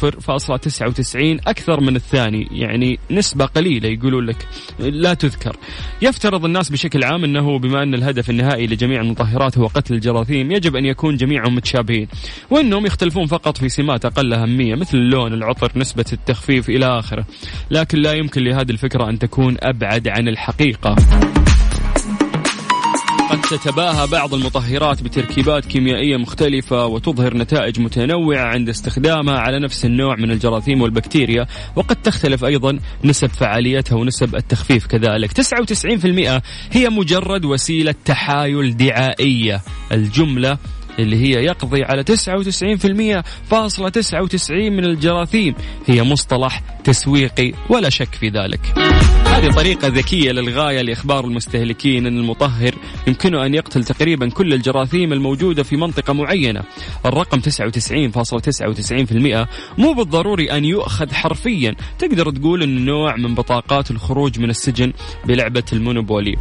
أكثر 1.48 1.82
من 1.82 1.96
الثاني 1.96 2.48
يعني 2.52 3.00
نسبة 3.12 3.46
قليلة 3.46 3.90
يقولون 3.90 4.26
لك 4.26 4.48
لا 4.80 5.14
تذكر. 5.14 5.58
يفترض 6.02 6.46
الناس 6.46 6.70
بشكل 6.70 7.04
عام 7.04 7.24
أنه 7.24 7.60
بما 7.60 7.84
أن 7.84 7.94
الهدف 7.94 8.30
النهائي 8.30 8.68
لجميع 8.68 9.02
المطهرات 9.02 9.58
هو 9.58 9.68
قتل 9.68 9.94
الجراثيم 9.94 10.52
يجب 10.52 10.76
أن 10.76 10.86
يكون 10.86 11.18
جميعهم 11.18 11.56
متشابهين 11.56 12.08
وأنهم 12.50 12.86
يختلفون 12.86 13.26
فقط 13.26 13.58
في 13.58 13.70
سمات 13.70 14.06
أقل 14.06 14.34
أهمية 14.34 14.76
مثل 14.76 14.98
اللون 14.98 15.34
العطر 15.34 15.72
نسبة 15.76 16.06
التخفيف 16.14 16.70
إلى 16.70 17.00
آخره. 17.00 17.26
لكن 17.72 17.98
لا 17.98 18.14
يمكن 18.14 18.44
لهذه 18.44 18.72
الفكرة 18.72 19.10
أن 19.10 19.20
تكون 19.20 19.58
أبعد 19.60 20.08
عن 20.08 20.28
الحقيقة. 20.28 20.96
تتباهى 23.52 24.08
بعض 24.08 24.34
المطهرات 24.34 25.04
بتركيبات 25.04 25.66
كيميائية 25.66 26.18
مختلفة 26.18 26.86
وتظهر 26.86 27.38
نتائج 27.38 27.80
متنوعة 27.80 28.46
عند 28.46 28.70
استخدامها 28.70 29.40
على 29.40 29.60
نفس 29.60 29.86
النوع 29.86 30.16
من 30.16 30.32
الجراثيم 30.32 30.82
والبكتيريا 30.82 31.48
وقد 31.76 31.96
تختلف 31.96 32.46
أيضا 32.46 32.80
نسب 33.04 33.28
فعاليتها 33.28 33.96
ونسب 33.96 34.36
التخفيف 34.36 34.88
كذلك. 34.88 35.32
99% 35.32 36.42
هي 36.72 36.90
مجرد 36.90 37.46
وسيلة 37.46 37.96
تحايل 38.06 38.78
دعائية. 38.78 39.62
الجملة 39.92 40.58
اللي 41.00 41.18
هي 41.18 41.46
يقضي 41.46 41.84
على 41.84 42.04
99% 42.04 43.24
فاصلة 43.50 43.90
99 43.90 44.72
من 44.72 44.86
الجراثيم. 44.86 45.56
هي 45.88 46.04
مصطلح 46.04 46.62
تسويقي 46.84 47.54
ولا 47.70 47.90
شك 47.90 48.16
في 48.16 48.30
ذلك. 48.30 48.60
هذه 49.26 49.52
طريقة 49.52 49.88
ذكية 49.88 50.32
للغاية 50.32 50.82
لإخبار 50.82 51.26
المستهلكين 51.26 52.08
أن 52.08 52.18
المطهر 52.18 52.76
يمكنه 53.08 53.46
أن 53.46 53.54
يقتل 53.54 53.84
تقريبا 53.84 54.30
كل 54.30 54.54
الجراثيم 54.54 55.14
الموجودة 55.14 55.64
في 55.64 55.76
منطقة 55.76 56.14
معينة. 56.14 56.64
الرقم 57.06 57.40
99.99% 57.40 59.48
مو 59.78 59.94
بالضروري 59.94 60.52
أن 60.52 60.66
يؤخذ 60.66 61.14
حرفيا. 61.14 61.76
تقدر 62.00 62.32
تقول 62.32 62.64
أنه 62.64 62.82
نوع 62.82 63.16
من 63.16 63.36
بطاقات 63.36 63.92
الخروج 63.92 64.40
من 64.40 64.50
السجن 64.50 64.94
بلعبة 65.26 65.64
المونوبولي. 65.74 66.36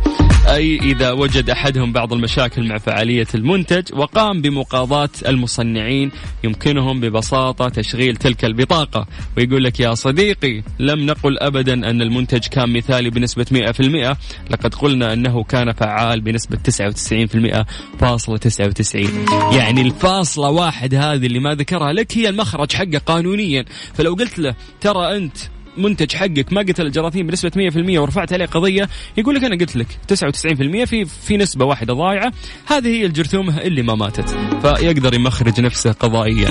أي 0.47 0.77
إذا 0.77 1.13
وجد 1.13 1.51
أحدهم 1.51 1.93
بعض 1.93 2.13
المشاكل 2.13 2.69
مع 2.69 2.79
فعالية 2.79 3.27
المنتج 3.35 3.85
وقام 3.93 4.40
بمقاضاة 4.41 5.11
المصنعين 5.29 6.11
يمكنهم 6.45 7.01
ببساطة 7.01 7.69
تشغيل 7.69 8.17
تلك 8.17 8.45
البطاقة. 8.45 9.07
ويقول 9.37 9.65
لك 9.65 9.81
يا 9.81 9.95
صديقي 9.95 10.63
لم 10.79 11.07
نقل 11.07 11.39
أبدا 11.39 11.75
أن 11.75 12.03
المنتج 12.03 12.47
كان 12.47 12.73
مثالي 12.73 13.11
بنسبة 13.11 13.47
100% 13.51 14.17
لقد 14.51 14.75
قلنا 14.75 15.13
أنه 15.13 15.45
كان 15.45 15.73
فعال 15.73 16.21
بنسبة 16.21 16.57
99% 16.57 17.65
فاصلة 17.99 18.37
99 18.37 19.27
يعني 19.53 19.81
الفاصلة 19.81 20.51
واحد 20.51 20.95
هذه 20.95 21.27
اللي 21.27 21.39
ما 21.39 21.55
ذكرها 21.55 21.93
لك 21.93 22.19
هي 22.19 22.29
المخرج 22.29 22.73
حقه 22.73 22.99
قانونيا. 22.99 23.65
فلو 23.95 24.15
قلت 24.15 24.39
له 24.39 24.55
ترى 24.81 25.17
أنت 25.17 25.37
منتج 25.77 26.17
حقك 26.17 26.53
ما 26.53 26.61
قتل 26.61 26.87
الجراثيم 26.87 27.27
بنسبة 27.27 27.71
100% 27.97 27.99
ورفعت 27.99 28.33
عليه 28.33 28.47
قضية 28.47 28.89
يقول 29.17 29.35
لك 29.35 29.45
أنا 29.45 29.57
قلت 29.57 29.77
لك 29.77 29.87
99% 30.13 30.85
في 30.85 31.05
في 31.05 31.37
نسبة 31.37 31.65
واحدة 31.65 31.95
ضايعة. 31.95 32.33
هذه 32.67 32.89
هي 32.89 33.07
الجرثومة 33.07 33.61
اللي 33.61 33.83
ما 33.83 33.95
ماتت. 33.95 34.29
فيقدر 34.63 35.15
يمخرج 35.15 35.61
نفسه 35.61 35.93
قضائيا. 35.93 36.49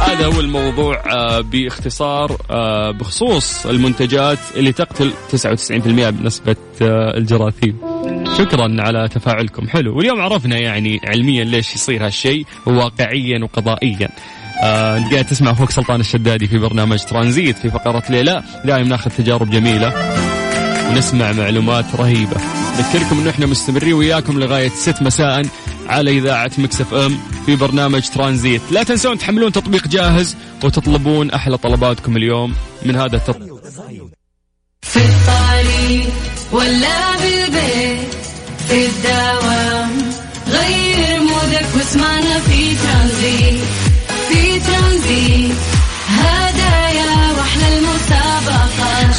هذا 0.00 0.26
هو 0.26 0.40
الموضوع 0.40 1.02
آه، 1.12 1.40
باختصار 1.40 2.36
آه، 2.50 2.90
بخصوص 2.90 3.66
المنتجات 3.66 4.38
اللي 4.56 4.72
تقتل 4.72 5.12
99% 5.32 6.10
بنسبة 6.10 6.56
آه، 6.82 7.16
الجراثيم. 7.16 7.76
شكرا 8.38 8.76
على 8.78 9.08
تفاعلكم. 9.08 9.68
حلو. 9.68 9.96
واليوم 9.96 10.20
عرفنا 10.20 10.58
يعني 10.58 11.00
علميا 11.04 11.44
ليش 11.44 11.74
يصير 11.74 12.06
هالشيء 12.06 12.46
وواقعيا 12.66 13.44
وقضائيا. 13.44 14.08
آه، 14.62 14.98
انت 14.98 15.12
قاعد 15.12 15.24
تسمع 15.24 15.50
أخوك 15.50 15.70
سلطان 15.70 16.00
الشدادي 16.00 16.48
في 16.48 16.58
برنامج 16.58 17.04
ترانزيت 17.04 17.58
في 17.58 17.70
فقرة 17.70 18.02
ليلى. 18.10 18.42
دائما 18.64 18.88
ناخذ 18.88 19.10
تجارب 19.10 19.50
جميلة 19.50 19.92
ونسمع 20.90 21.32
معلومات 21.32 21.94
رهيبة. 21.94 22.36
نذكركم 22.78 23.20
إنه 23.20 23.30
إحنا 23.30 23.46
مستمرين 23.46 23.92
وياكم 23.92 24.38
لغاية 24.40 24.68
6 24.68 25.02
مساء 25.02 25.46
على 25.88 26.10
إذاعة 26.18 26.50
مكسف 26.58 26.94
إم 26.94 27.18
في 27.46 27.56
برنامج 27.56 28.08
ترانزيت. 28.08 28.60
لا 28.70 28.82
تنسون 28.82 29.18
تحملون 29.18 29.52
تطبيق 29.52 29.88
جاهز 29.88 30.36
وتطلبون 30.64 31.30
أحلى 31.30 31.56
طلباتكم 31.58 32.16
اليوم 32.16 32.54
من 32.82 32.96
هذا 32.96 33.16
التطبيق. 33.16 33.60
في 34.82 34.96
الطريق 34.96 36.12
ولا 36.52 37.16
بالبيت 37.16 38.14
في 38.68 38.86
الدوام 38.86 39.90
غير 40.48 41.20
مودك 41.20 41.66
واسمعنا 41.76 42.38
في 42.40 42.74
ترانزيت. 42.76 43.79
ترانزيت 45.00 45.56
هدايا 46.08 47.32
وأحلى 47.36 47.78
المسابقة. 47.78 49.12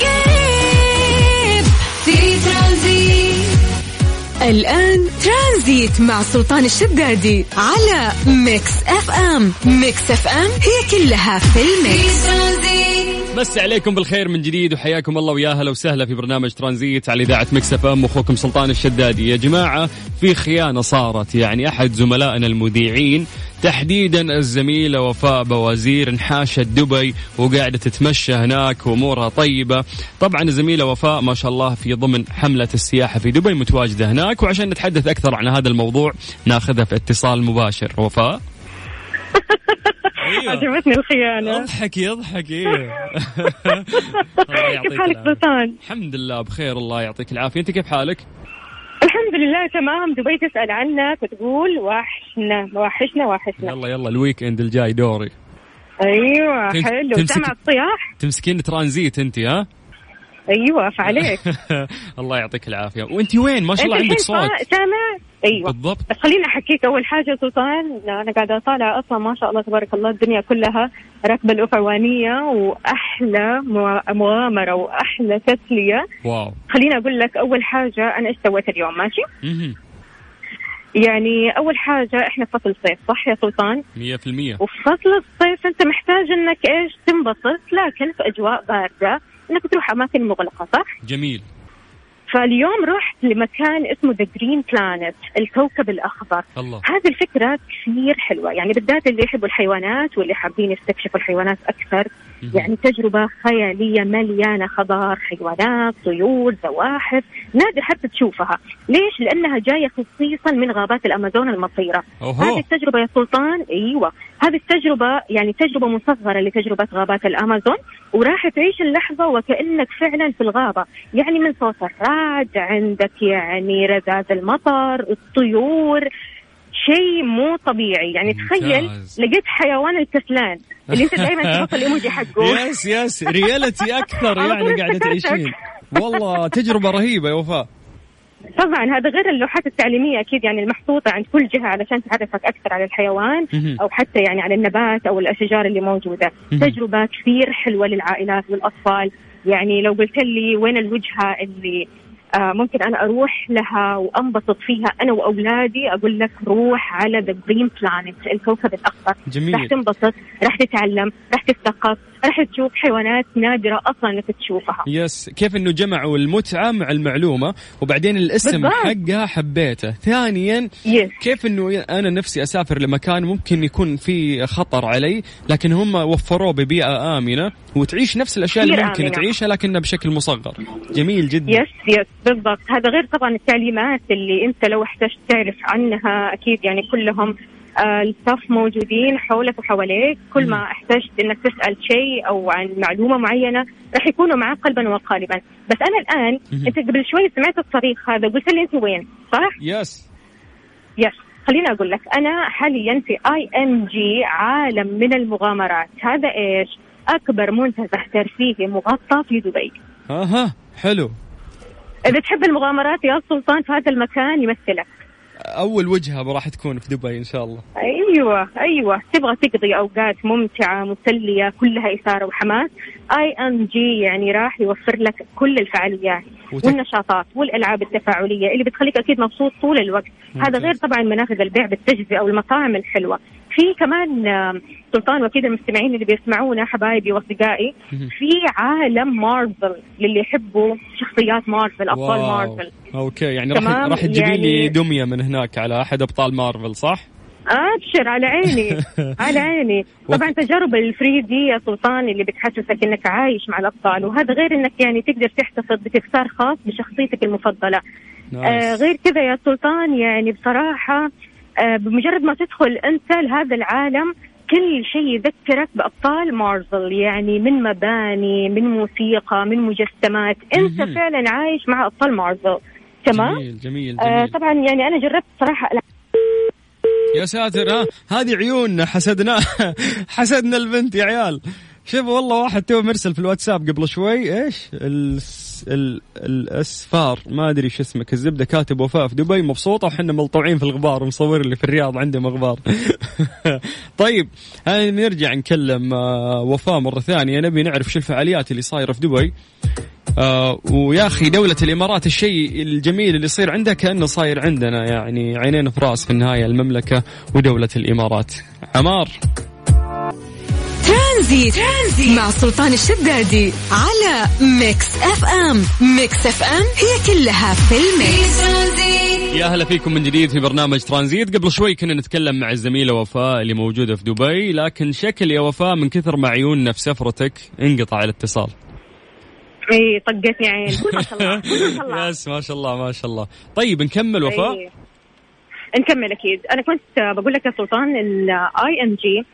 قريب 0.00 1.64
في 2.04 2.16
ترانزيت. 2.44 3.34
الآن 4.42 5.08
ترانزيت 5.24 6.00
مع 6.00 6.22
سلطان 6.32 6.64
الشدادي 6.64 7.46
على 7.56 8.12
Mix 8.26 8.72
FM. 8.86 9.52
Mix 9.64 10.10
FM 10.10 10.50
هي 10.50 10.90
كلها 10.90 11.38
في 11.38 11.46
في 11.52 11.60
ال 11.62 11.78
mix 11.78 12.26
ترانزيت. 12.26 13.09
مسا 13.36 13.58
عليكم 13.58 13.94
بالخير 13.94 14.28
من 14.28 14.42
جديد 14.42 14.74
وحياكم 14.74 15.18
الله 15.18 15.32
ويا 15.32 15.52
هلا 15.52 15.70
وسهلا 15.70 16.06
في 16.06 16.14
برنامج 16.14 16.52
ترانزيت 16.52 17.08
على 17.08 17.22
إذاعة 17.22 17.46
Mix 17.52 17.72
FM. 17.72 18.04
أخوكم 18.04 18.36
سلطان 18.36 18.70
الشدادي. 18.70 19.28
يا 19.28 19.36
جماعة 19.36 19.90
في 20.20 20.34
خيانة 20.34 20.80
صارت. 20.80 21.34
يعني 21.34 21.68
أحد 21.68 21.92
زملائنا 21.92 22.46
المذيعين 22.46 23.26
تحديدا 23.62 24.38
الزميله 24.38 25.00
وفاء 25.00 25.42
بوازير 25.42 26.08
انحاشت 26.08 26.60
دبي 26.60 27.14
وقاعدة 27.38 27.78
تتمشى 27.78 28.34
هناك 28.34 28.86
وأمورها 28.86 29.28
طيبة. 29.28 29.84
طبعا 30.20 30.42
الزميله 30.42 30.84
وفاء 30.84 31.20
ما 31.20 31.34
شاء 31.34 31.50
الله 31.50 31.74
في 31.74 31.94
ضمن 31.94 32.24
حملة 32.30 32.68
السياحة 32.74 33.18
في 33.18 33.30
دبي 33.30 33.54
متواجدة 33.54 34.12
هناك. 34.12 34.42
وعشان 34.42 34.70
نتحدث 34.70 35.06
أكثر 35.06 35.34
عن 35.34 35.48
هذا 35.48 35.68
الموضوع 35.68 36.12
ناخذها 36.46 36.84
في 36.84 36.96
اتصال 36.96 37.42
مباشر. 37.42 37.92
وفاء؟ 37.96 38.40
أيوة. 40.30 40.50
عجبتني 40.52 40.94
الخيانة. 40.94 41.56
اضحكي 41.56 42.08
اضحكي 42.10 42.64
كيف 44.82 45.00
حالك. 45.00 45.18
سلطان؟ 45.24 45.74
الحمد 45.82 46.14
لله 46.14 46.42
بخير 46.42 46.76
الله 46.76 47.02
يعطيك 47.02 47.32
العافية. 47.32 47.60
أنت 47.60 47.70
كيف 47.70 47.86
حالك؟ 47.86 48.18
الحمد 49.02 49.34
لله 49.34 49.66
تمام. 49.74 50.14
دبي 50.14 50.48
تسأل 50.48 50.70
عنك 50.70 51.22
وتقول 51.22 51.78
وحشنا 51.78 52.68
وحشنا 52.80 53.26
وحشنا. 53.26 53.70
يلا 53.72 53.88
يلا 53.88 54.08
ال 54.08 54.42
weekend 54.42 54.60
الجاي 54.60 54.92
دوري. 54.92 55.30
أيوه 56.04 56.68
حلو. 56.68 57.14
تمسك- 57.14 57.32
سمع 57.32 57.52
الصياح؟ 57.60 58.14
تمسكين 58.18 58.62
ترانزيت 58.62 59.18
أنت 59.18 59.38
ها؟ 59.38 59.66
أيوه 60.48 60.90
فعليك. 60.90 61.40
الله 62.18 62.38
يعطيك 62.38 62.68
العافية. 62.68 63.02
وأنت 63.02 63.36
وين؟ 63.36 63.64
ما 63.64 63.74
شاء 63.74 63.86
الله 63.86 63.96
عندك 63.96 64.18
صوت. 64.18 64.36
سامع 64.70 65.16
أيوه. 65.44 65.66
بالضبط. 65.72 65.98
بس 66.10 66.16
خليني 66.18 66.46
أحكيك 66.46 66.84
أول 66.84 67.04
حاجة 67.04 67.38
سلطان. 67.40 68.00
أنا 68.08 68.32
قاعدة 68.32 68.56
اطالع 68.56 68.98
أصلا 68.98 69.18
ما 69.18 69.34
شاء 69.34 69.50
الله 69.50 69.62
تبارك 69.62 69.94
الله 69.94 70.10
الدنيا 70.10 70.40
كلها 70.40 70.90
راكبه 71.26 71.52
الأفعوانية 71.52 72.32
وأحلى 72.42 73.60
مغ- 73.64 74.12
مغامرة 74.12 74.74
وأحلى 74.74 75.38
تسلية. 75.46 76.06
واو. 76.24 76.52
خليني 76.70 76.96
أقول 76.96 77.18
لك 77.18 77.36
أول 77.36 77.62
حاجة 77.62 78.18
أنا 78.18 78.28
إيش 78.28 78.36
سويت 78.46 78.68
اليوم 78.68 78.98
ماشي. 78.98 79.22
يعني 80.94 81.50
أول 81.50 81.76
حاجة 81.78 82.26
إحنا 82.28 82.44
في 82.44 82.50
فصل 82.58 82.74
صيف 82.86 82.98
صح 83.08 83.28
يا 83.28 83.34
سلطان؟ 83.40 83.82
100% 83.96 84.60
وفي 84.60 84.82
فصل 84.82 85.10
الصيف 85.10 85.66
أنت 85.66 85.86
محتاج 85.86 86.30
إنك 86.30 86.58
إيش 86.70 86.92
تنبسط 87.06 87.60
لكن 87.72 88.12
في 88.12 88.22
أجواء 88.28 88.64
باردة. 88.68 89.20
انك 89.50 89.66
تروح 89.66 89.90
أماكن 89.90 90.28
مغلقة 90.28 90.68
صح؟ 90.72 90.86
جميل. 91.06 91.42
فاليوم 92.32 92.84
رحت 92.84 93.16
لمكان 93.22 93.86
اسمه 93.86 94.14
The 94.18 94.26
Green 94.36 94.64
Planet 94.72 95.14
الكوكب 95.38 95.90
الأخضر. 95.90 96.42
الله. 96.58 96.80
هذه 96.84 97.08
الفكرة 97.08 97.58
كثير 97.68 98.14
حلوة 98.18 98.52
يعني 98.52 98.72
بالذات 98.72 99.06
اللي 99.06 99.22
يحبوا 99.24 99.46
الحيوانات 99.46 100.18
واللي 100.18 100.34
حابين 100.34 100.72
يستكشفوا 100.72 101.20
الحيوانات 101.20 101.58
أكثر. 101.68 102.08
مهم. 102.42 102.52
يعني 102.54 102.76
تجربة 102.76 103.26
خيالية 103.26 104.00
مليانة 104.00 104.66
خضار 104.66 105.16
حيوانات 105.16 105.94
طيور 106.04 106.56
زواحف 106.62 107.24
نادر 107.54 107.82
حتى 107.82 108.08
تشوفها. 108.08 108.58
ليش؟ 108.88 109.20
لأنها 109.20 109.58
جاية 109.58 109.88
خصيصا 109.88 110.50
من 110.52 110.70
غابات 110.70 111.06
الأمازون 111.06 111.48
المطيرة. 111.48 111.98
هذه 111.98 112.04
اوهو 112.22 112.58
التجربة 112.58 112.98
يا 112.98 113.08
سلطان؟ 113.14 113.66
أيوة. 113.70 114.12
هذه 114.40 114.56
التجربة 114.56 115.20
يعني 115.30 115.52
تجربة 115.52 115.86
مصغرة 115.88 116.40
لتجربة 116.40 116.88
غابات 116.94 117.24
الأمازون 117.24 117.76
وراح 118.12 118.48
تعيش 118.48 118.80
اللحظة 118.80 119.26
وكأنك 119.26 119.88
فعلا 120.00 120.32
في 120.32 120.40
الغابة. 120.40 120.84
يعني 121.14 121.38
من 121.38 121.52
صوت 121.60 121.74
الرعد 121.82 122.48
عندك 122.56 123.22
يعني 123.22 123.86
رذاذ 123.86 124.24
المطر 124.30 125.00
الطيور. 125.10 126.00
شيء 126.86 127.22
مو 127.24 127.56
طبيعي. 127.66 128.12
يعني 128.12 128.34
تخيل 128.34 128.82
ممتاز. 128.82 129.20
لقيت 129.20 129.42
حيوان 129.46 129.96
الكسلان. 129.98 130.58
اللي 130.90 131.04
انت 131.04 131.14
دائما 131.14 131.42
تحط 131.56 131.74
الايموجي 131.74 132.10
حقه. 132.10 132.44
يس 132.68 132.86
يس. 132.86 133.22
ريالتي 133.22 133.98
أكثر 133.98 134.38
يعني 134.48 134.82
قاعدة. 134.82 134.98
تعيشين. 134.98 135.52
والله 136.00 136.48
تجربة 136.48 136.90
رهيبة 136.90 137.28
يا 137.28 137.34
وفاء. 137.34 137.66
طبعا 138.58 138.96
هذا 138.96 139.10
غير 139.10 139.30
اللوحات 139.30 139.66
التعليمية 139.66 140.20
أكيد 140.20 140.44
يعني 140.44 140.62
المحطوطة 140.62 141.12
عند 141.12 141.26
كل 141.32 141.48
جهة 141.48 141.66
علشان 141.66 142.02
تعرفك 142.02 142.44
أكثر 142.44 142.72
على 142.72 142.84
الحيوان. 142.84 143.46
أو 143.80 143.88
حتى 143.88 144.18
يعني 144.18 144.40
على 144.42 144.54
النبات 144.54 145.06
أو 145.06 145.18
الأشجار 145.18 145.66
اللي 145.66 145.80
موجودة. 145.80 146.32
تجربة 146.50 147.06
كثير 147.06 147.52
حلوة 147.52 147.86
للعائلات 147.86 148.44
والأطفال 148.48 149.10
يعني 149.46 149.82
لو 149.82 149.92
قلت 149.92 150.16
لي 150.18 150.56
وين 150.56 150.76
الوجهة 150.76 151.36
اللي 151.40 151.88
آه 152.34 152.52
ممكن 152.52 152.82
أنا 152.82 153.04
أروح 153.04 153.46
لها 153.50 153.96
وأنبسط 153.96 154.56
فيها 154.60 154.86
أنا 155.02 155.12
وأولادي 155.12 155.92
أقول 155.92 156.18
لك 156.18 156.30
روح 156.46 157.02
على 157.02 157.20
The 157.20 157.36
Green 157.48 157.70
Planet 157.80 158.26
الكوكب 158.32 158.74
الأخضر 158.74 159.14
جميل. 159.28 159.54
راح 159.54 159.66
تنبسط 159.66 160.14
راح 160.42 160.56
تتعلم 160.56 161.12
راح 161.32 161.42
تثقف 161.42 161.98
راح 162.24 162.42
تشوف 162.52 162.72
حيوانات 162.74 163.24
نادرة 163.36 163.80
أصلا 163.86 164.10
إنك 164.10 164.24
تشوفها. 164.40 164.84
yes 164.86 165.30
كيف 165.36 165.56
إنه 165.56 165.70
جمعوا 165.70 166.18
المتعة 166.18 166.70
مع 166.72 166.90
المعلومة 166.90 167.54
وبعدين 167.80 168.16
الاسم 168.16 168.50
بالضبط. 168.50 168.72
حقها 168.72 169.26
حبيته. 169.26 169.90
ثانيا 169.90 170.68
yes. 170.86 171.10
كيف 171.20 171.46
إنه 171.46 171.80
أنا 171.90 172.10
نفسي 172.10 172.42
أسافر 172.42 172.78
لمكان 172.78 173.24
ممكن 173.24 173.64
يكون 173.64 173.96
في 173.96 174.46
خطر 174.46 174.86
علي 174.86 175.22
لكن 175.50 175.72
هم 175.72 175.94
وفروه 175.94 176.52
ببيئة 176.52 177.18
آمنة 177.18 177.52
وتعيش 177.76 178.16
نفس 178.16 178.38
الأشياء 178.38 178.64
اللي 178.64 178.76
ممكن 178.76 179.02
آمنة. 179.02 179.14
تعيشها 179.14 179.48
لكنها 179.48 179.80
بشكل 179.80 180.10
مصغر. 180.10 180.54
جميل 180.94 181.28
جدا. 181.28 181.52
يس 181.52 181.68
يس 181.88 182.06
بالضبط. 182.26 182.58
هذا 182.70 182.90
غير 182.90 183.06
طبعا 183.12 183.30
التعليمات 183.30 184.00
اللي 184.10 184.44
أنت 184.46 184.64
لو 184.64 184.82
احتجت 184.82 185.18
تعرف 185.28 185.56
عنها 185.64 186.32
أكيد 186.32 186.64
يعني 186.64 186.82
كلهم 186.92 187.36
ال 187.78 187.90
staff 187.90 188.50
موجودين 188.50 189.18
حولك 189.18 189.58
وحواليك. 189.58 190.18
كل 190.34 190.50
ما 190.50 190.62
احتجت 190.62 191.10
إنك 191.20 191.38
تسأل 191.38 191.76
شيء 191.80 192.28
أو 192.28 192.50
عن 192.50 192.70
معلومة 192.76 193.18
معينة 193.18 193.66
راح 193.94 194.06
يكونوا 194.06 194.36
معك 194.36 194.58
قلبا 194.58 194.88
وقالبا. 194.88 195.40
بس 195.70 195.76
أنا 195.82 195.98
الآن. 195.98 196.38
أنت 196.66 196.78
قبل 196.78 197.04
شوي 197.04 197.32
سمعت 197.36 197.58
الصريخ 197.58 198.10
هذا 198.10 198.28
قلت 198.28 198.52
لي 198.52 198.62
أنت 198.62 198.74
وين 198.74 199.08
صح؟ 199.32 199.50
yes 199.60 200.10
yes 200.98 201.14
خليني 201.46 201.70
أقول 201.70 201.90
لك 201.90 202.00
أنا 202.18 202.48
حاليا 202.48 203.02
في 203.06 203.12
IMG 203.12 204.24
عالم 204.24 204.86
من 204.98 205.14
المغامرات. 205.14 205.88
هذا 206.00 206.28
إيش؟ 206.28 206.78
أكبر 207.08 207.50
منتزه 207.50 208.04
ترفيهي 208.12 208.66
مغطى 208.66 209.22
في 209.28 209.40
دبي. 209.40 209.72
أها 210.10 210.54
حلو. 210.82 211.10
إذا 212.06 212.20
تحب 212.20 212.44
المغامرات 212.44 213.04
يا 213.04 213.20
سلطان 213.28 213.62
في 213.62 213.72
هذا 213.72 213.90
المكان 213.90 214.42
يمثلك. 214.42 214.86
أول 215.50 215.88
وجهة 215.88 216.22
راح 216.22 216.48
تكون 216.48 216.78
في 216.78 216.96
دبي 216.96 217.18
إن 217.18 217.24
شاء 217.24 217.44
الله. 217.44 217.60
أيوه 217.76 218.48
أيوه. 218.60 219.02
تبغى 219.12 219.36
تقضي 219.36 219.76
أوقات 219.76 220.16
ممتعة 220.24 220.84
مسلية 220.84 221.52
كلها 221.60 221.94
إثارة 221.94 222.24
وحماس. 222.24 222.70
IMG 223.18 223.98
يعني 224.00 224.32
راح 224.32 224.60
يوفر 224.60 224.96
لك 224.98 225.26
كل 225.36 225.58
الفعاليات 225.58 226.22
وتك- 226.52 226.64
والنشاطات 226.66 227.26
والألعاب 227.34 227.82
التفاعلية 227.82 228.52
اللي 228.52 228.64
بتخليك 228.64 228.96
أكيد 228.98 229.20
مبسوط 229.20 229.52
طول 229.62 229.78
الوقت 229.78 230.04
ممتاز. 230.34 230.48
هذا 230.48 230.58
غير 230.58 230.74
طبعا 230.74 231.02
منافذ 231.02 231.40
البيع 231.40 231.66
بالتجزئة 231.66 232.16
أو 232.18 232.28
المطاعم 232.28 232.76
الحلوة 232.76 233.18
في 233.54 233.74
كمان 233.78 234.24
سلطان 234.92 235.22
واكيد 235.22 235.44
المستمعين 235.44 235.94
اللي 235.94 236.04
بيسمعونا 236.04 236.64
حبايبي 236.64 237.12
وأصدقائي. 237.12 237.74
في 237.90 238.28
عالم 238.56 239.16
مارفل 239.20 239.76
للي 240.00 240.20
يحبوا 240.20 240.76
شخصيات 241.00 241.48
مارفل 241.48 241.88
أبطال. 241.88 242.20
Marvel 242.20 242.70
okay 242.94 243.24
يعني 243.24 243.52
راح 243.52 243.66
راح 243.68 244.00
تجيبي 244.00 244.36
لي 244.36 244.54
يعني- 244.56 244.68
دمية 244.68 245.04
من 245.04 245.20
هناك 245.20 245.58
على 245.58 245.80
أحد 245.82 246.02
أبطال 246.02 246.34
مارفل 246.34 246.74
صح؟ 246.76 247.00
أبشر 247.48 248.08
على 248.08 248.26
عيني 248.26 248.76
على 249.24 249.38
عيني. 249.38 249.86
طبعا 250.08 250.30
تجارب 250.30 250.74
ال 250.74 251.20
3D 251.22 251.46
يا 251.46 251.60
سلطان 251.66 252.08
اللي 252.08 252.24
بتحسسك 252.24 252.84
إنك 252.84 253.06
عايش 253.06 253.48
مع 253.48 253.58
الأبطال 253.58 254.04
وهذا 254.04 254.34
غير 254.34 254.54
إنك 254.54 254.72
يعني 254.80 255.02
تقدر 255.02 255.28
تحتفظ 255.38 255.76
بتذكار 255.82 256.28
خاص 256.28 256.58
بشخصيتك 256.66 257.24
المفضلة. 257.24 257.80
آه. 258.36 258.74
غير 258.74 258.96
كذا 259.04 259.22
يا 259.22 259.38
سلطان 259.44 259.98
يعني 259.98 260.32
بصراحة 260.32 261.10
آه 261.58 261.76
بمجرد 261.76 262.22
ما 262.22 262.34
تدخل 262.34 262.72
أنت 262.84 263.12
لهذا 263.12 263.56
العالم 263.56 264.14
كل 264.50 264.84
شيء 264.92 265.02
يذكرك 265.06 265.68
بأبطال 265.74 266.34
مارفل 266.34 266.92
يعني 266.92 267.38
من 267.38 267.62
مباني 267.62 268.48
من 268.48 268.64
موسيقى 268.70 269.46
من 269.46 269.58
مجسمات. 269.58 270.36
أنت. 270.56 270.82
فعلا 270.94 271.30
عايش 271.30 271.68
مع 271.68 271.86
أبطال 271.86 272.16
مارفل. 272.16 272.58
تمام؟ 273.06 273.34
جميل 273.34 273.58
جميل 273.58 274.00
آه 274.00 274.16
جميل. 274.18 274.30
طبعا 274.32 274.52
يعني 274.52 274.86
أنا 274.86 274.98
جربت 274.98 275.24
صراحة 275.40 275.68
يا 277.16 277.26
ساتر 277.26 277.70
ها؟ 277.70 277.86
هذه 278.08 278.36
عيوننا 278.36 278.84
حسدنا 278.84 279.40
حسدنا 280.16 280.56
البنت 280.56 280.94
يا 280.94 281.04
عيال. 281.04 281.40
شوف 281.84 282.06
والله 282.06 282.42
واحد 282.42 282.62
تو 282.62 282.82
مرسل 282.82 283.14
في 283.14 283.18
الواتساب 283.18 283.70
قبل 283.70 283.88
شوي 283.88 284.44
إيش؟ 284.44 284.68
الس... 284.74 285.64
ال... 285.68 286.00
الأسفار 286.16 287.20
ما 287.26 287.50
أدري 287.50 287.70
شو 287.70 287.82
اسمك 287.82 288.12
الزبده 288.12 288.44
كاتب 288.44 288.80
وفاء 288.80 289.08
في 289.08 289.14
دبي 289.14 289.42
مبسوطة 289.42 289.86
وحنا 289.86 290.12
ملطوعين 290.12 290.58
في 290.58 290.62
الغبار 290.62 291.02
ومصور 291.02 291.40
اللي 291.40 291.56
في 291.56 291.64
الرياض 291.64 291.98
عندهم 291.98 292.26
غبار. 292.26 292.58
طيب 293.98 294.28
نرجع 294.68 295.34
نكلم 295.34 295.94
آه، 295.94 296.40
وفاء 296.42 296.80
مرة 296.80 297.00
ثانية 297.00 297.40
نبي 297.40 297.62
نعرف 297.62 297.92
شو 297.92 297.98
الفعاليات 297.98 298.50
اللي 298.50 298.62
صايرة 298.62 298.92
في 298.92 299.00
دبي. 299.00 299.32
آه 300.18 300.60
ويا 300.70 301.06
أخي 301.06 301.30
دولة 301.30 301.56
الإمارات 301.62 302.06
الشيء 302.06 302.62
الجميل 302.62 303.14
اللي 303.14 303.24
يصير 303.24 303.50
عندها 303.50 303.74
كأنه 303.74 304.06
صاير 304.06 304.46
عندنا 304.46 304.84
يعني 304.84 305.38
عينين 305.38 305.70
في 305.70 305.80
رأس 305.80 306.04
في 306.04 306.10
النهاية 306.10 306.46
المملكة 306.46 307.02
ودولة 307.34 307.68
الإمارات. 307.76 308.32
عمار. 308.74 309.08
ترانزيت, 310.86 311.54
ترانزيت. 311.54 312.18
مع 312.18 312.30
سلطان 312.30 312.72
الشدادي 312.72 313.52
على 313.70 314.26
Mix 314.60 314.96
FM. 314.96 315.62
Mix 315.96 316.26
FM 316.26 316.62
هي 316.62 317.14
كلها 317.14 317.54
في 317.54 317.74
ال 317.74 317.87
mix. 317.87 318.40
يا 319.34 319.46
هلا 319.46 319.64
فيكم 319.64 319.94
من 319.94 320.02
جديد 320.02 320.30
في 320.30 320.40
برنامج 320.40 320.80
ترانزيت. 320.80 321.36
قبل 321.36 321.52
شوي 321.52 321.74
كنا 321.74 321.94
نتكلم 321.94 322.40
مع 322.40 322.50
الزميله 322.50 322.94
وفاء 322.94 323.40
اللي 323.42 323.54
موجودة 323.54 323.96
في 323.96 324.04
دبي 324.04 324.52
لكن 324.52 324.92
شكل 324.92 325.30
يا 325.30 325.40
وفاء 325.40 325.76
من 325.76 325.88
كثر 325.88 326.16
ما 326.16 326.28
عيوننا 326.28 326.72
في 326.72 326.80
سفرتك 326.80 327.32
انقطع 327.62 328.04
الاتصال. 328.04 328.48
إي 329.72 330.00
طقتني 330.00 330.48
عين 330.48 330.72
ما 330.94 331.02
شاء 331.02 331.18
الله 331.18 331.36
ما 331.36 331.42
شاء 331.76 331.86
الله 331.86 332.08
yes 332.08 332.28
ما 332.28 332.40
شاء 332.40 332.56
الله 332.56 332.76
ما 332.84 332.92
شاء 332.92 333.10
الله. 333.10 333.26
طيب 333.56 333.82
نكمل 333.82 334.24
وفاء؟ 334.24 334.52
إيه. 334.52 334.68
نكمل 335.78 336.12
أكيد 336.12 336.46
أنا 336.52 336.62
كنت 336.62 336.98
آه، 336.98 337.12
بقول 337.12 337.32
لك 337.32 337.46
يا 337.46 337.52
سلطان 337.58 337.96
ال 337.96 338.82
IMG 338.82 339.24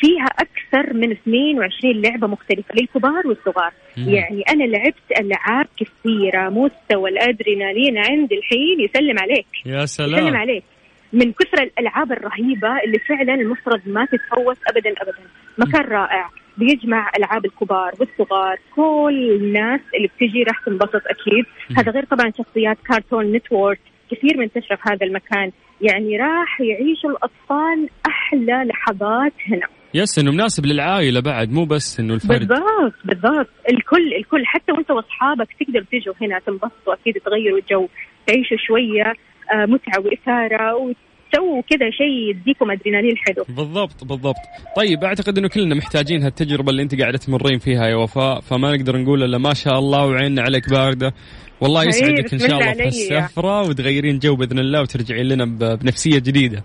فيها 0.00 0.26
أكثر 0.26 0.92
من 0.94 1.10
22 1.12 2.02
لعبة 2.02 2.26
مختلفة 2.26 2.74
للكبار 2.74 3.26
والصغار 3.26 3.72
مم. 3.96 4.08
يعني 4.08 4.42
أنا 4.48 4.64
لعبت 4.64 5.20
ألعاب 5.20 5.66
كثيرة 5.76 6.48
مستوى 6.48 7.10
الأدرينالين 7.10 7.98
عندي 7.98 8.34
الحين 8.34 8.80
يسلم 8.80 9.18
عليك 9.18 9.46
يا 9.66 9.82
يسلم 9.82 10.16
سلام. 10.16 10.36
عليك 10.36 10.64
من 11.12 11.32
كثر 11.32 11.62
الألعاب 11.62 12.12
الرهيبة 12.12 12.68
اللي 12.86 12.98
فعلا 12.98 13.34
المفترض 13.34 13.80
ما 13.86 14.04
تتفوت 14.04 14.56
ابدا 14.70 14.90
ابدا 15.02 15.22
مكان 15.58 15.82
رائع 15.92 16.30
بيجمع 16.58 17.10
ألعاب 17.18 17.44
الكبار 17.44 17.92
والصغار. 18.00 18.58
كل 18.76 19.30
الناس 19.40 19.80
اللي 19.96 20.08
بتجي 20.08 20.42
راح 20.42 20.64
تنبسط 20.66 21.02
أكيد. 21.06 21.44
هذا 21.78 21.92
غير 21.92 22.04
طبعا 22.04 22.32
شخصيات 22.38 22.78
Cartoon 22.88 23.32
Network 23.32 23.80
كثير 24.10 24.36
منتشره 24.38 24.76
في 24.76 24.82
هذا 24.90 25.06
المكان. 25.06 25.52
يعني 25.80 26.16
راح 26.16 26.60
يعيشوا 26.60 27.10
الأطفال 27.10 27.88
أحلى 28.06 28.64
لحظات 28.68 29.32
هنا. 29.48 29.66
yes 29.94 30.18
إنه 30.18 30.32
مناسب 30.32 30.66
للعائلة 30.66 31.20
بعد 31.20 31.52
مو 31.52 31.64
بس 31.64 32.00
إنه 32.00 32.14
الفرد. 32.14 32.38
بالضبط 32.38 32.94
بالضبط. 33.04 33.48
الكل 33.70 34.14
الكل 34.14 34.46
حتى 34.46 34.72
وأنت 34.72 34.90
وأصحابك 34.90 35.48
تقدروا 35.60 35.84
تيجوا 35.90 36.14
هنا 36.20 36.38
تنبسطوا 36.38 36.94
أكيد 36.94 37.14
تغيروا 37.14 37.58
الجو 37.58 37.88
تعيشوا 38.26 38.56
شوية 38.66 39.14
آه، 39.52 39.66
متعة 39.66 40.00
وإثارة 40.00 40.94
وتسووا 41.34 41.62
كذا 41.62 41.90
شيء 41.90 42.30
يديكم 42.30 42.70
أدرينالين 42.70 43.16
حلو. 43.16 43.44
بالضبط 43.48 44.04
بالضبط. 44.04 44.36
طيب 44.76 45.04
أعتقد 45.04 45.38
إنه 45.38 45.48
كلنا 45.48 45.74
محتاجين 45.74 46.22
هالتجربة 46.22 46.70
اللي 46.70 46.82
أنت 46.82 47.00
قاعدة 47.00 47.18
تمرين 47.18 47.58
فيها 47.58 47.86
يا 47.86 47.96
وفاء 47.96 48.40
فما 48.40 48.76
نقدر 48.76 48.96
نقول 48.96 49.22
إلا 49.22 49.38
ما 49.38 49.54
شاء 49.54 49.78
الله 49.78 50.06
وعيننا 50.06 50.42
عليك 50.42 50.70
باردة. 50.70 51.12
والله 51.60 51.84
يسعدك 51.84 52.32
إن 52.32 52.38
شاء 52.38 52.60
الله 52.60 52.72
في. 52.72 52.88
السفرة 52.88 53.68
وتغيرين 53.68 54.18
جو 54.18 54.36
بإذن 54.36 54.58
الله 54.58 54.80
وترجعين 54.80 55.28
لنا 55.28 55.44
بنفسية 55.76 56.18
جديدة. 56.18 56.64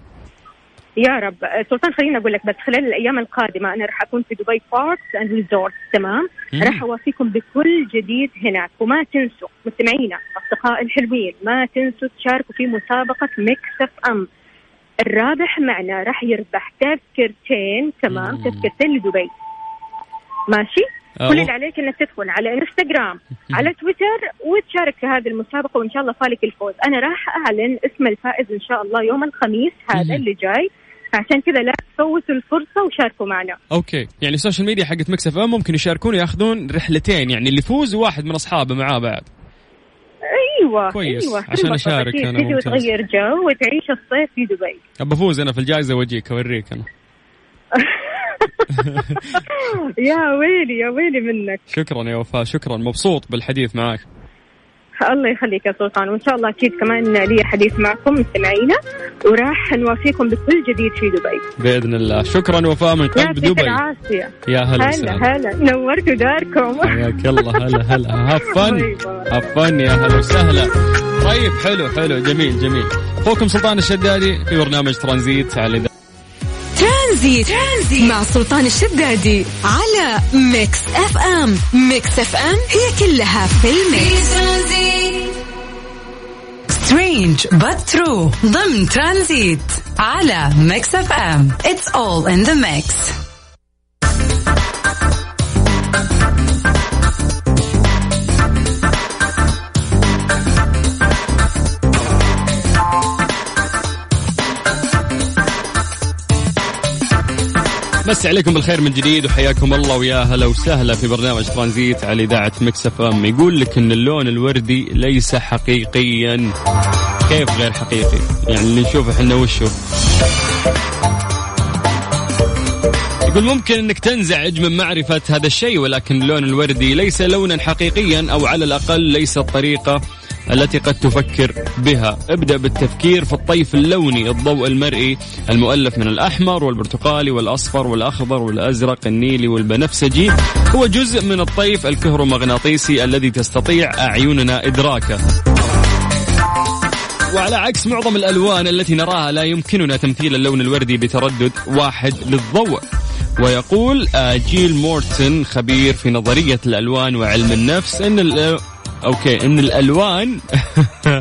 يا 0.98 1.20
رب. 1.20 1.44
آه، 1.44 1.66
سلطان 1.70 1.94
خليني 1.94 2.18
أقول 2.18 2.34
لك 2.34 2.46
بس 2.46 2.56
خلال 2.68 2.86
الأيام 2.86 3.20
القادمة 3.20 3.74
أنا 3.74 3.86
راح 3.86 4.02
أكون 4.02 4.24
في 4.30 4.36
Dubai 4.36 4.62
Parks 4.72 5.16
and 5.22 5.32
Resorts 5.32 5.74
تمام. 5.94 6.28
راح 6.64 6.82
أوافيكم 6.82 7.30
بكل 7.30 7.88
جديد 7.94 8.30
هناك. 8.44 8.70
وما 8.80 9.04
تنسوا 9.14 9.48
مستمعينا 9.66 10.18
اصدقاء 10.38 10.82
الحلوين 10.82 11.34
ما 11.44 11.66
تنسوا 11.76 12.08
تشاركوا 12.20 12.56
في 12.56 12.68
مسابقة 12.68 13.30
Mix 13.38 13.82
FM. 13.82 14.28
الرابح 15.08 15.60
معنا 15.60 16.04
راح 16.04 16.24
يربح 16.24 16.74
تذكرتين 16.80 17.94
تمام؟ 18.02 18.36
مم. 18.36 18.44
تذكرتين 18.44 18.98
لدبي. 18.98 19.30
ماشي؟ 20.50 20.82
كل 21.18 21.40
اللي 21.40 21.52
عليك 21.52 21.80
إنك 21.80 21.96
تدخل 22.00 22.30
على 22.30 22.54
انستغرام 22.54 23.20
على 23.54 23.74
تويتر 23.74 24.20
وتشارك 24.46 24.96
في 24.96 25.06
هذه 25.06 25.28
المسابقة 25.28 25.78
وإن 25.78 25.90
شاء 25.90 26.02
الله 26.02 26.14
فالك 26.14 26.44
الفوز. 26.44 26.74
أنا 26.88 27.00
راح 27.00 27.26
أعلن 27.30 27.78
اسم 27.86 28.08
الفائز 28.08 28.52
إن 28.52 28.60
شاء 28.60 28.82
الله 28.82 29.04
يوم 29.04 29.24
الخميس 29.24 29.74
هذا. 29.96 30.16
اللي 30.16 30.34
جاي. 30.34 30.70
فعشان 31.14 31.42
كذا 31.42 31.60
لا 31.62 31.74
تفوتوا 31.94 32.36
الفرصة 32.36 32.84
وشاركوا 32.88 33.26
معنا. 33.26 33.58
okay. 33.72 34.08
يعني 34.22 34.36
ال 34.36 34.40
social 34.40 34.68
media 34.68 34.86
حقت 34.86 35.10
Mix 35.10 35.28
FM 35.28 35.52
ممكن 35.52 35.74
يشاركون 35.74 36.16
ياخذون 36.16 36.68
رحلتين 36.76 37.30
يعني 37.30 37.50
اللي 37.50 37.60
يفوز 37.60 37.96
وواحد 37.96 38.26
من 38.26 38.32
أصحابه 38.32 38.76
معاه 38.76 39.00
بعد. 39.00 39.24
أيوه 40.78 40.92
كويس، 40.92 41.28
أيوه 41.28 41.46
عشان 41.50 41.92
أكيد. 42.08 42.26
أنا، 42.26 42.40
تجي. 42.40 42.56
وتغير 42.56 43.02
جو 43.02 43.48
وتعيش 43.48 43.84
الصيف 43.90 44.30
في 44.36 44.46
دبي 44.46 44.80
ابى 45.02 45.14
افوز 45.16 45.40
أنا 45.40 45.52
في 45.52 45.58
الجائزة 45.58 45.96
واجيك 45.96 46.32
أوريك 46.32 46.66
أنا 46.74 46.84
يا 50.10 50.16
ويلي 50.40 50.78
يا 50.80 50.90
ويلي 50.90 51.20
منك 51.20 51.60
شكرا 51.68 52.04
يا 52.04 52.16
وفاء 52.16 52.44
شكرا 52.44 52.78
مبسوط 52.78 53.32
بالحديث 53.32 53.76
معك 53.76 54.00
الله 55.02 55.30
يخليك 55.30 55.66
يا 55.66 55.74
سلطان. 55.80 56.10
وإن 56.10 56.22
شاء 56.22 56.36
الله 56.36 56.50
أكيد 56.50 56.72
كمان 56.80 57.14
لي 57.14 57.44
حديث 57.44 57.80
معكم 57.80 58.14
مستمعينا. 58.14 58.76
وراح 59.26 59.74
نوافيكم 59.74 60.30
بكل 60.30 60.64
جديد 60.70 60.92
في 60.94 61.10
دبي. 61.10 61.40
بإذن 61.60 61.94
الله. 61.94 62.24
شكرا 62.24 62.68
وفاء 62.68 62.96
من 62.96 63.08
قلب 63.08 63.40
دبي. 63.40 63.62
العافية. 63.62 64.30
يا 64.48 64.60
هلا 64.60 64.90
هلا 64.90 65.36
هلا. 65.36 65.72
نورتوا 65.72 66.14
داركم. 66.14 66.88
حياك 66.88 67.26
الله. 67.26 67.58
هلا 67.58 67.96
هلا. 67.96 68.36
have 68.36 68.44
fun 68.56 68.78
bye 68.78 68.96
bye. 69.06 69.24
have 69.32 69.46
fun 69.56 69.80
يا 69.80 69.92
هلا 69.92 70.18
وسهلا. 70.18 70.66
طيب 71.24 71.52
حلو 71.64 71.90
حلو. 71.90 72.20
جميل 72.20 72.60
جميل. 72.60 72.86
أخوكم 73.18 73.48
سلطان 73.48 73.78
الشدادي 73.78 74.46
في 74.46 74.58
برنامج 74.58 74.94
ترانزيت 74.94 75.58
على 75.58 75.89
ترانزيت. 77.20 77.48
ترانزيت 77.48 78.02
مع 78.02 78.24
سلطان 78.24 78.66
الشدادي 78.66 79.46
على 79.64 80.22
Mix 80.34 80.80
FM. 80.96 81.60
Mix 81.74 82.20
FM 82.20 82.56
هي 82.70 83.00
كلها 83.00 83.48
في 83.48 83.70
ال 83.70 83.82
mix. 83.82 84.30
Strange 86.70 87.48
true. 87.92 88.46
ضمن 88.46 88.90
ترانزيت 88.90 89.60
على 90.00 90.50
Mix 90.58 90.96
FM. 90.96 91.52
It's 91.64 91.92
all 91.92 92.28
in 92.28 92.50
the 92.50 92.56
mix. 92.56 93.29
مسي 108.10 108.28
عليكم 108.28 108.54
بالخير 108.54 108.82
من 108.82 108.92
جديد 108.92 109.26
وحياكم 109.26 109.74
الله 109.74 109.98
ويا 109.98 110.24
هلا 110.24 110.46
وسهلا 110.46 110.96
في 110.96 111.08
برنامج 111.08 111.46
ترانزيت 111.46 112.04
على 112.04 112.24
إذاعة 112.24 112.52
Mix 112.62 112.86
FM. 112.86 113.26
يقول 113.26 113.60
لك 113.60 113.78
إن 113.78 113.92
اللون 113.92 114.28
الوردي 114.28 114.88
ليس 114.92 115.36
حقيقيا. 115.36 116.52
كيف 117.30 117.60
غير 117.60 117.72
حقيقي؟ 117.72 118.18
يعني 118.48 118.62
اللي 118.62 118.82
نشوفه 118.82 119.12
إحنا 119.12 119.36
وشو؟ 119.36 119.68
يقول 123.28 123.44
ممكن 123.44 123.74
إنك 123.80 124.00
تنزعج 124.00 124.62
من 124.62 124.78
معرفة 124.78 125.22
هذا 125.30 125.48
الشيء 125.48 125.80
ولكن 125.80 126.22
اللون 126.22 126.44
الوردي 126.44 126.94
ليس 126.94 127.22
لونا 127.22 127.58
حقيقيا 127.58 128.28
أو 128.32 128.46
على 128.46 128.66
الأقل 128.66 129.02
ليس 129.02 129.38
الطريقة 129.38 130.02
التي 130.52 130.78
قد 130.78 130.94
تفكر 130.94 131.54
بها. 131.78 132.20
ابدأ 132.30 132.58
بالتفكير 132.58 133.26
في 133.26 133.34
الطيف 133.34 133.76
اللوني 133.76 134.30
الضوء 134.30 134.68
المرئي 134.68 135.18
المؤلف 135.50 135.98
من 135.98 136.08
الأحمر 136.08 136.64
والبرتقالي 136.64 137.32
والأصفر 137.32 137.88
والأخضر 137.88 138.42
والأزرق 138.42 139.00
النيلي 139.06 139.48
والبنفسجي. 139.48 140.32
هو 140.76 140.86
جزء 140.86 141.26
من 141.26 141.40
الطيف 141.40 141.86
الكهرومغناطيسي 141.86 143.04
الذي 143.04 143.32
تستطيع 143.32 143.92
أعيننا 143.98 144.68
إدراكه. 144.68 145.20
وعلى 147.36 147.56
عكس 147.56 147.88
معظم 147.88 148.16
الألوان 148.16 148.68
التي 148.68 148.96
نراها 148.96 149.32
لا 149.32 149.44
يمكننا 149.44 149.98
تمثيل 149.98 150.36
اللون 150.36 150.62
الوردي 150.62 150.98
بتردد 150.98 151.52
واحد 151.68 152.14
للضوء. 152.26 152.80
ويقول 153.40 154.08
جيل 154.50 154.74
مورتن 154.74 155.44
خبير 155.44 155.94
في 155.94 156.10
نظرية 156.10 156.60
الألوان 156.66 157.16
وعلم 157.16 157.52
النفس 157.52 158.02
أن 158.02 158.20
ال- 159.00 159.06
okay 159.06 159.46
أن 159.46 159.60
الألوان 159.60 160.40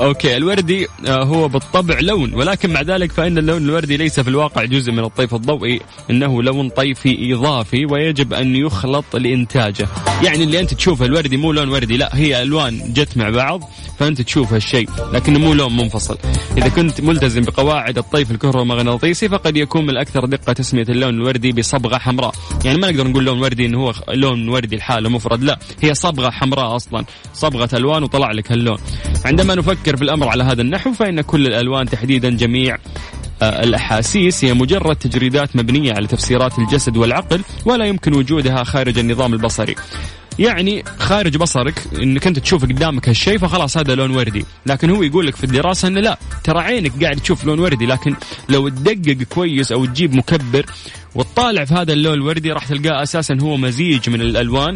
okay 0.00 0.36
الوردي 0.36 0.86
آه، 1.06 1.24
هو 1.24 1.48
بالطبع 1.48 2.00
لون 2.00 2.34
ولكن 2.34 2.72
مع 2.72 2.80
ذلك 2.82 3.12
فإن 3.12 3.38
اللون 3.38 3.64
الوردي 3.64 3.96
ليس 3.96 4.20
في 4.20 4.28
الواقع 4.28 4.64
جزء 4.64 4.92
من 4.92 5.04
الطيف 5.04 5.34
الضوئي 5.34 5.80
إنه 6.10 6.42
لون 6.42 6.68
طيفي 6.68 7.34
إضافي 7.34 7.86
ويجب 7.86 8.32
أن 8.32 8.56
يخلط 8.56 9.16
لإنتاجه. 9.16 9.88
يعني 10.22 10.44
اللي 10.44 10.60
أنت 10.60 10.74
تشوفه 10.74 11.04
الوردي 11.04 11.36
مو 11.36 11.52
لون 11.52 11.68
وردي 11.68 11.96
لا 11.96 12.16
هي 12.16 12.42
ألوان 12.42 12.92
جت 12.92 13.16
مع 13.16 13.30
بعض 13.30 13.70
فأنت 13.98 14.20
تشوف 14.22 14.52
هالشيء 14.52 14.88
لكنه 15.12 15.38
مو 15.38 15.54
لون 15.54 15.76
منفصل. 15.76 16.18
إذا 16.58 16.68
كنت 16.68 17.00
ملتزم 17.00 17.40
بقواعد 17.40 17.98
الطيف 17.98 18.30
الكهرومغناطيسي 18.30 19.28
فقد 19.28 19.56
يكون 19.56 19.82
من 19.82 19.90
الاكثر 19.90 20.24
دقة 20.24 20.52
تسمية 20.52 20.86
اللون 20.88 21.14
الوردي 21.14 21.52
بصبغة 21.52 21.98
حمراء. 21.98 22.34
يعني 22.64 22.78
ما 22.78 22.90
نقدر 22.90 23.08
نقول 23.08 23.24
لون 23.24 23.40
وردي 23.40 23.66
إنه 23.66 23.78
هو 23.80 23.92
لون 24.08 24.48
وردي 24.48 24.76
لحاله 24.76 25.08
مفرد 25.08 25.42
لا 25.44 25.58
هي 25.82 25.94
صبغة 25.94 26.30
حمراء 26.30 26.76
أصلا 26.76 27.04
صبغة 27.34 27.68
ألوان 27.74 28.02
وطلع 28.02 28.32
لك 28.32 28.52
هاللون. 28.52 28.78
عندما 29.24 29.54
نفكر 29.54 29.83
في 29.90 30.02
الأمر 30.02 30.28
على 30.28 30.44
هذا 30.44 30.62
النحو 30.62 30.92
فإن 30.92 31.20
كل 31.20 31.46
الألوان 31.46 31.86
تحديدا 31.86 32.30
جميع 32.30 32.78
آه، 33.42 33.62
الأحاسيس. 33.62 34.44
هي 34.44 34.54
مجرد 34.54 34.96
تجريدات 34.96 35.56
مبنية 35.56 35.92
على 35.92 36.06
تفسيرات 36.06 36.58
الجسد 36.58 36.96
والعقل 36.96 37.42
ولا 37.64 37.84
يمكن 37.84 38.14
وجودها 38.14 38.64
خارج 38.64 38.98
النظام 38.98 39.32
البصري. 39.32 39.74
يعني 40.38 40.84
خارج 40.98 41.36
بصرك 41.36 41.82
إنك 42.02 42.26
أنت 42.26 42.38
تشوف 42.38 42.62
قدامك 42.64 43.08
هالشيء 43.08 43.38
فخلاص 43.38 43.76
هذا 43.76 43.94
لون 43.94 44.10
وردي. 44.10 44.44
لكن 44.66 44.90
هو 44.90 45.02
يقول 45.02 45.26
لك 45.26 45.36
في 45.36 45.44
الدراسة 45.44 45.88
إنه 45.88 46.00
لا 46.00 46.18
ترى 46.44 46.60
عينك 46.60 47.04
قاعد 47.04 47.16
تشوف 47.16 47.44
لون 47.44 47.58
وردي 47.58 47.86
لكن 47.86 48.14
لو 48.48 48.68
تدقق 48.68 49.22
كويس 49.22 49.72
أو 49.72 49.84
تجيب 49.84 50.14
مكبر 50.14 50.66
وتطالع 51.14 51.64
في 51.64 51.74
هذا 51.74 51.92
اللون 51.92 52.14
الوردي 52.14 52.52
راح 52.52 52.66
تلقاه 52.66 53.02
أساسا 53.02 53.38
هو 53.42 53.56
مزيج 53.56 54.10
من 54.10 54.20
الألوان 54.20 54.74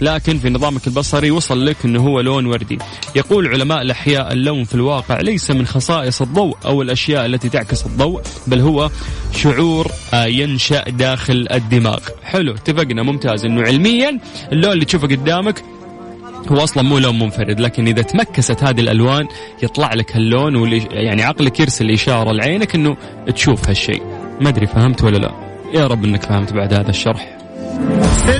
لكن 0.00 0.38
في 0.38 0.50
نظامك 0.50 0.86
البصري 0.86 1.30
وصل 1.30 1.66
لك 1.66 1.76
إنه 1.84 2.00
هو 2.00 2.20
لون 2.20 2.46
وردي. 2.46 2.78
يقول 3.16 3.48
علماء 3.48 3.82
الأحياء 3.82 4.32
اللون 4.32 4.64
في 4.64 4.74
الواقع 4.74 5.20
ليس 5.20 5.50
من 5.50 5.66
خصائص 5.66 6.22
الضوء 6.22 6.56
أو 6.64 6.82
الأشياء 6.82 7.26
التي 7.26 7.48
تعكس 7.48 7.86
الضوء 7.86 8.22
بل 8.46 8.60
هو 8.60 8.90
شعور 9.34 9.90
ينشأ 10.14 10.84
داخل 10.90 11.48
الدماغ. 11.50 11.98
حلو 12.22 12.54
اتفقنا 12.54 13.02
ممتاز. 13.02 13.44
إنه 13.44 13.62
علميا 13.62 14.20
اللون 14.52 14.72
اللي 14.72 14.84
تشوفه 14.84 15.08
قدامك 15.08 15.64
هو 16.48 16.64
أصلا 16.64 16.82
مو 16.82 16.98
لون 16.98 17.18
منفرد 17.18 17.60
لكن 17.60 17.86
إذا 17.86 18.02
تمكست 18.02 18.64
هذه 18.64 18.80
الألوان 18.80 19.28
يطلع 19.62 19.94
لك 19.94 20.16
هاللون 20.16 20.56
واللي 20.56 20.88
يعني 20.90 21.22
عقلك 21.22 21.60
يرسل 21.60 21.90
إشارة 21.90 22.32
لعينك 22.32 22.74
إنه 22.74 22.96
تشوف 23.34 23.68
هالشيء. 23.68 24.02
ما 24.40 24.48
أدري 24.48 24.66
فهمت 24.66 25.02
ولا 25.02 25.16
لا؟ 25.16 25.49
يا 25.74 25.86
رب 25.86 26.04
إنك 26.04 26.22
فهمت 26.22 26.52
بعد 26.52 26.74
هذا 26.74 26.90
الشرح. 26.90 27.36